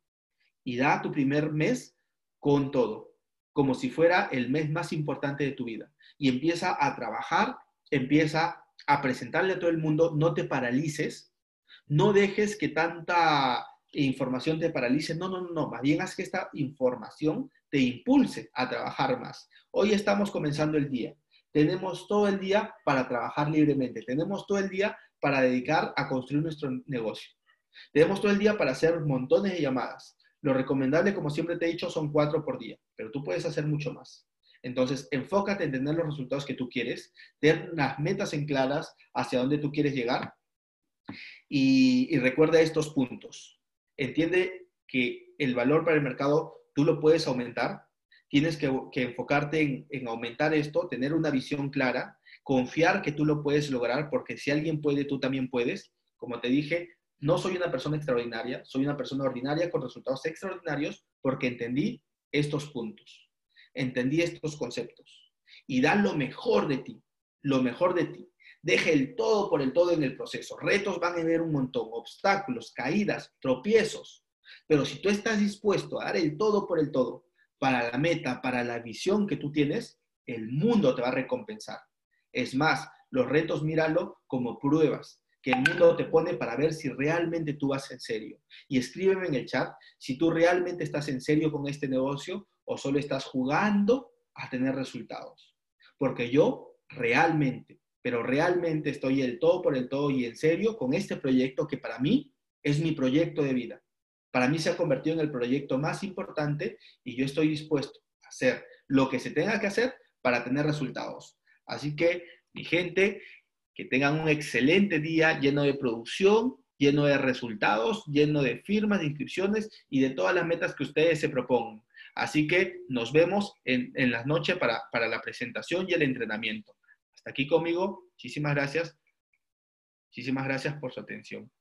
y 0.63 0.77
da 0.77 1.01
tu 1.01 1.11
primer 1.11 1.51
mes 1.51 1.97
con 2.39 2.71
todo, 2.71 3.15
como 3.53 3.73
si 3.73 3.89
fuera 3.89 4.29
el 4.31 4.49
mes 4.49 4.69
más 4.69 4.91
importante 4.93 5.45
de 5.45 5.51
tu 5.51 5.65
vida. 5.65 5.91
Y 6.17 6.29
empieza 6.29 6.77
a 6.79 6.95
trabajar, 6.95 7.55
empieza 7.89 8.63
a 8.85 9.01
presentarle 9.01 9.53
a 9.53 9.59
todo 9.59 9.69
el 9.69 9.77
mundo, 9.77 10.13
no 10.15 10.33
te 10.33 10.43
paralices, 10.43 11.33
no 11.87 12.11
dejes 12.11 12.57
que 12.57 12.69
tanta 12.69 13.65
información 13.93 14.59
te 14.59 14.69
paralice. 14.69 15.15
No, 15.15 15.29
no, 15.29 15.49
no, 15.49 15.69
más 15.69 15.81
bien 15.81 16.01
haz 16.01 16.15
que 16.15 16.23
esta 16.23 16.49
información 16.53 17.49
te 17.73 17.79
impulse 17.79 18.51
a 18.53 18.69
trabajar 18.69 19.19
más. 19.19 19.49
Hoy 19.71 19.93
estamos 19.93 20.29
comenzando 20.29 20.77
el 20.77 20.91
día. 20.91 21.15
Tenemos 21.51 22.07
todo 22.07 22.27
el 22.27 22.39
día 22.39 22.71
para 22.85 23.07
trabajar 23.07 23.49
libremente. 23.49 24.03
Tenemos 24.03 24.45
todo 24.45 24.59
el 24.59 24.69
día 24.69 24.95
para 25.19 25.41
dedicar 25.41 25.91
a 25.97 26.07
construir 26.07 26.43
nuestro 26.43 26.69
negocio. 26.85 27.31
Tenemos 27.91 28.21
todo 28.21 28.31
el 28.31 28.37
día 28.37 28.55
para 28.59 28.73
hacer 28.73 28.99
montones 28.99 29.53
de 29.53 29.61
llamadas. 29.61 30.15
Lo 30.41 30.53
recomendable, 30.53 31.15
como 31.15 31.31
siempre 31.31 31.57
te 31.57 31.65
he 31.65 31.69
dicho, 31.71 31.89
son 31.89 32.11
cuatro 32.11 32.45
por 32.45 32.59
día, 32.59 32.77
pero 32.95 33.09
tú 33.09 33.23
puedes 33.23 33.43
hacer 33.43 33.65
mucho 33.65 33.91
más. 33.91 34.27
Entonces, 34.61 35.07
enfócate 35.09 35.63
en 35.63 35.71
tener 35.71 35.95
los 35.95 36.05
resultados 36.05 36.45
que 36.45 36.53
tú 36.53 36.69
quieres, 36.69 37.11
tener 37.39 37.71
las 37.73 37.97
metas 37.97 38.35
en 38.35 38.45
claras 38.45 38.95
hacia 39.15 39.39
dónde 39.39 39.57
tú 39.57 39.71
quieres 39.71 39.95
llegar 39.95 40.35
y, 41.49 42.07
y 42.15 42.19
recuerda 42.19 42.61
estos 42.61 42.93
puntos 42.93 43.59
entiende 43.97 44.67
que 44.87 45.33
el 45.37 45.55
valor 45.55 45.83
para 45.83 45.97
el 45.97 46.03
mercado 46.03 46.62
tú 46.73 46.83
lo 46.83 46.99
puedes 46.99 47.27
aumentar, 47.27 47.85
tienes 48.29 48.57
que, 48.57 48.67
enfocarte 48.93 49.87
en, 49.89 50.07
aumentar 50.07 50.53
esto, 50.53 50.87
tener 50.87 51.13
una 51.13 51.29
visión 51.29 51.69
clara, 51.69 52.19
confiar 52.41 53.01
que 53.01 53.11
tú 53.11 53.25
lo 53.25 53.43
puedes 53.43 53.69
lograr, 53.69 54.09
porque 54.09 54.37
si 54.37 54.51
alguien 54.51 54.81
puede, 54.81 55.05
tú 55.05 55.19
también 55.19 55.49
puedes. 55.49 55.93
Como 56.17 56.39
te 56.39 56.49
dije, 56.49 56.89
no 57.19 57.37
soy 57.37 57.57
una 57.57 57.71
persona 57.71 57.97
extraordinaria, 57.97 58.63
soy 58.65 58.85
una 58.85 58.97
persona 58.97 59.23
ordinaria 59.23 59.69
con 59.69 59.81
resultados 59.81 60.25
extraordinarios 60.25 61.05
porque 61.21 61.47
entendí 61.47 62.03
estos 62.31 62.69
puntos, 62.71 63.29
entendí 63.73 64.21
estos 64.21 64.57
conceptos 64.57 65.31
y 65.67 65.81
da 65.81 65.95
lo 65.95 66.15
mejor 66.15 66.67
de 66.67 66.77
ti, 66.77 67.03
lo 67.43 67.61
mejor 67.61 67.93
de 67.93 68.05
ti. 68.05 68.29
Deje 68.61 68.93
el 68.93 69.15
todo 69.15 69.49
por 69.49 69.61
el 69.61 69.73
todo 69.73 69.91
en 69.91 70.03
el 70.03 70.15
proceso. 70.15 70.57
Retos 70.57 70.99
van 70.99 71.17
a 71.17 71.21
haber 71.21 71.41
un 71.41 71.51
montón, 71.51 71.89
obstáculos, 71.91 72.71
caídas, 72.73 73.33
tropiezos. 73.39 74.22
Pero 74.67 74.85
si 74.85 75.01
tú 75.01 75.09
estás 75.09 75.39
dispuesto 75.39 75.99
a 75.99 76.05
dar 76.05 76.17
el 76.17 76.37
todo 76.37 76.67
por 76.67 76.79
el 76.79 76.91
todo 76.91 77.25
para 77.57 77.91
la 77.91 77.97
meta, 77.97 78.41
para 78.41 78.63
la 78.63 78.79
visión 78.79 79.27
que 79.27 79.37
tú 79.37 79.51
tienes, 79.51 79.99
el 80.25 80.51
mundo 80.51 80.95
te 80.95 81.01
va 81.01 81.09
a 81.09 81.15
recompensar. 81.15 81.79
Es 82.31 82.55
más, 82.55 82.87
los 83.09 83.27
retos 83.27 83.63
míralo 83.63 84.21
como 84.27 84.59
pruebas 84.59 85.21
que 85.41 85.51
el 85.51 85.57
mundo 85.57 85.95
te 85.97 86.05
pone 86.05 86.35
para 86.35 86.55
ver 86.55 86.73
si 86.73 86.89
realmente 86.89 87.53
tú 87.53 87.69
vas 87.69 87.91
en 87.91 87.99
serio. 87.99 88.39
Y 88.69 88.77
escríbeme 88.77 89.27
en 89.27 89.35
el 89.35 89.45
chat 89.45 89.73
si 89.97 90.17
tú 90.17 90.31
realmente 90.31 90.85
estás 90.85 91.09
en 91.09 91.19
serio 91.19 91.51
con 91.51 91.67
este 91.67 91.87
negocio 91.87 92.47
o 92.65 92.77
solo 92.77 92.97
estás 92.97 93.25
jugando 93.25 94.11
a 94.35 94.49
tener 94.49 94.73
resultados. 94.73 95.53
Porque 95.97 96.29
yo 96.29 96.77
realmente 96.87 97.83
pero 98.03 98.21
realmente 98.21 98.89
estoy 98.89 99.21
el 99.21 99.39
todo 99.39 99.61
por 99.61 99.75
el 99.75 99.87
todo 99.87 100.11
y 100.11 100.25
en 100.25 100.35
serio 100.35 100.77
con 100.77 100.93
este 100.93 101.15
proyecto 101.15 101.65
que 101.65 101.77
para 101.77 101.97
mí 101.99 102.31
es 102.61 102.79
mi 102.79 102.91
proyecto 102.91 103.41
de 103.41 103.53
vida. 103.53 103.82
Para 104.33 104.47
mí 104.47 104.57
se 104.57 104.71
ha 104.71 104.75
convertido 104.75 105.13
en 105.13 105.19
el 105.19 105.31
proyecto 105.31 105.77
más 105.77 106.03
importante 106.03 106.79
y 107.03 107.15
yo 107.15 107.23
estoy 107.23 107.49
dispuesto 107.49 107.99
a 108.23 108.29
hacer 108.29 108.65
lo 108.87 109.07
que 109.07 109.19
se 109.19 109.29
tenga 109.29 109.59
que 109.59 109.67
hacer 109.67 109.93
para 110.23 110.43
tener 110.43 110.65
resultados. 110.65 111.37
Así 111.67 111.95
que, 111.95 112.25
mi 112.51 112.63
gente, 112.63 113.21
que 113.75 113.85
tengan 113.85 114.19
un 114.19 114.27
excelente 114.27 114.99
día 114.99 115.39
lleno 115.39 115.61
de 115.61 115.75
producción, 115.75 116.55
lleno 116.79 117.05
de 117.05 117.19
resultados, 117.19 118.05
lleno 118.07 118.41
de 118.41 118.57
firmas, 118.57 119.01
de 119.01 119.05
inscripciones 119.05 119.69
y 119.87 120.01
de 120.01 120.09
todas 120.09 120.33
las 120.33 120.47
metas 120.47 120.73
que 120.73 120.83
ustedes 120.83 121.19
se 121.19 121.29
propongan. 121.29 121.83
Así 122.15 122.47
que 122.47 122.79
nos 122.89 123.13
vemos 123.13 123.53
en, 123.65 123.91
en 123.93 124.09
las 124.09 124.25
noches 124.25 124.57
para, 124.57 124.81
para 124.91 125.07
la 125.07 125.21
presentación 125.21 125.85
y 125.87 125.93
el 125.93 126.01
entrenamiento. 126.01 126.75
Hasta 127.13 127.29
aquí 127.29 127.45
conmigo. 127.45 128.05
Muchísimas 128.13 128.55
gracias. 128.55 128.97
Muchísimas 130.07 130.45
gracias 130.45 130.73
por 130.79 130.91
su 130.91 131.01
atención. 131.01 131.51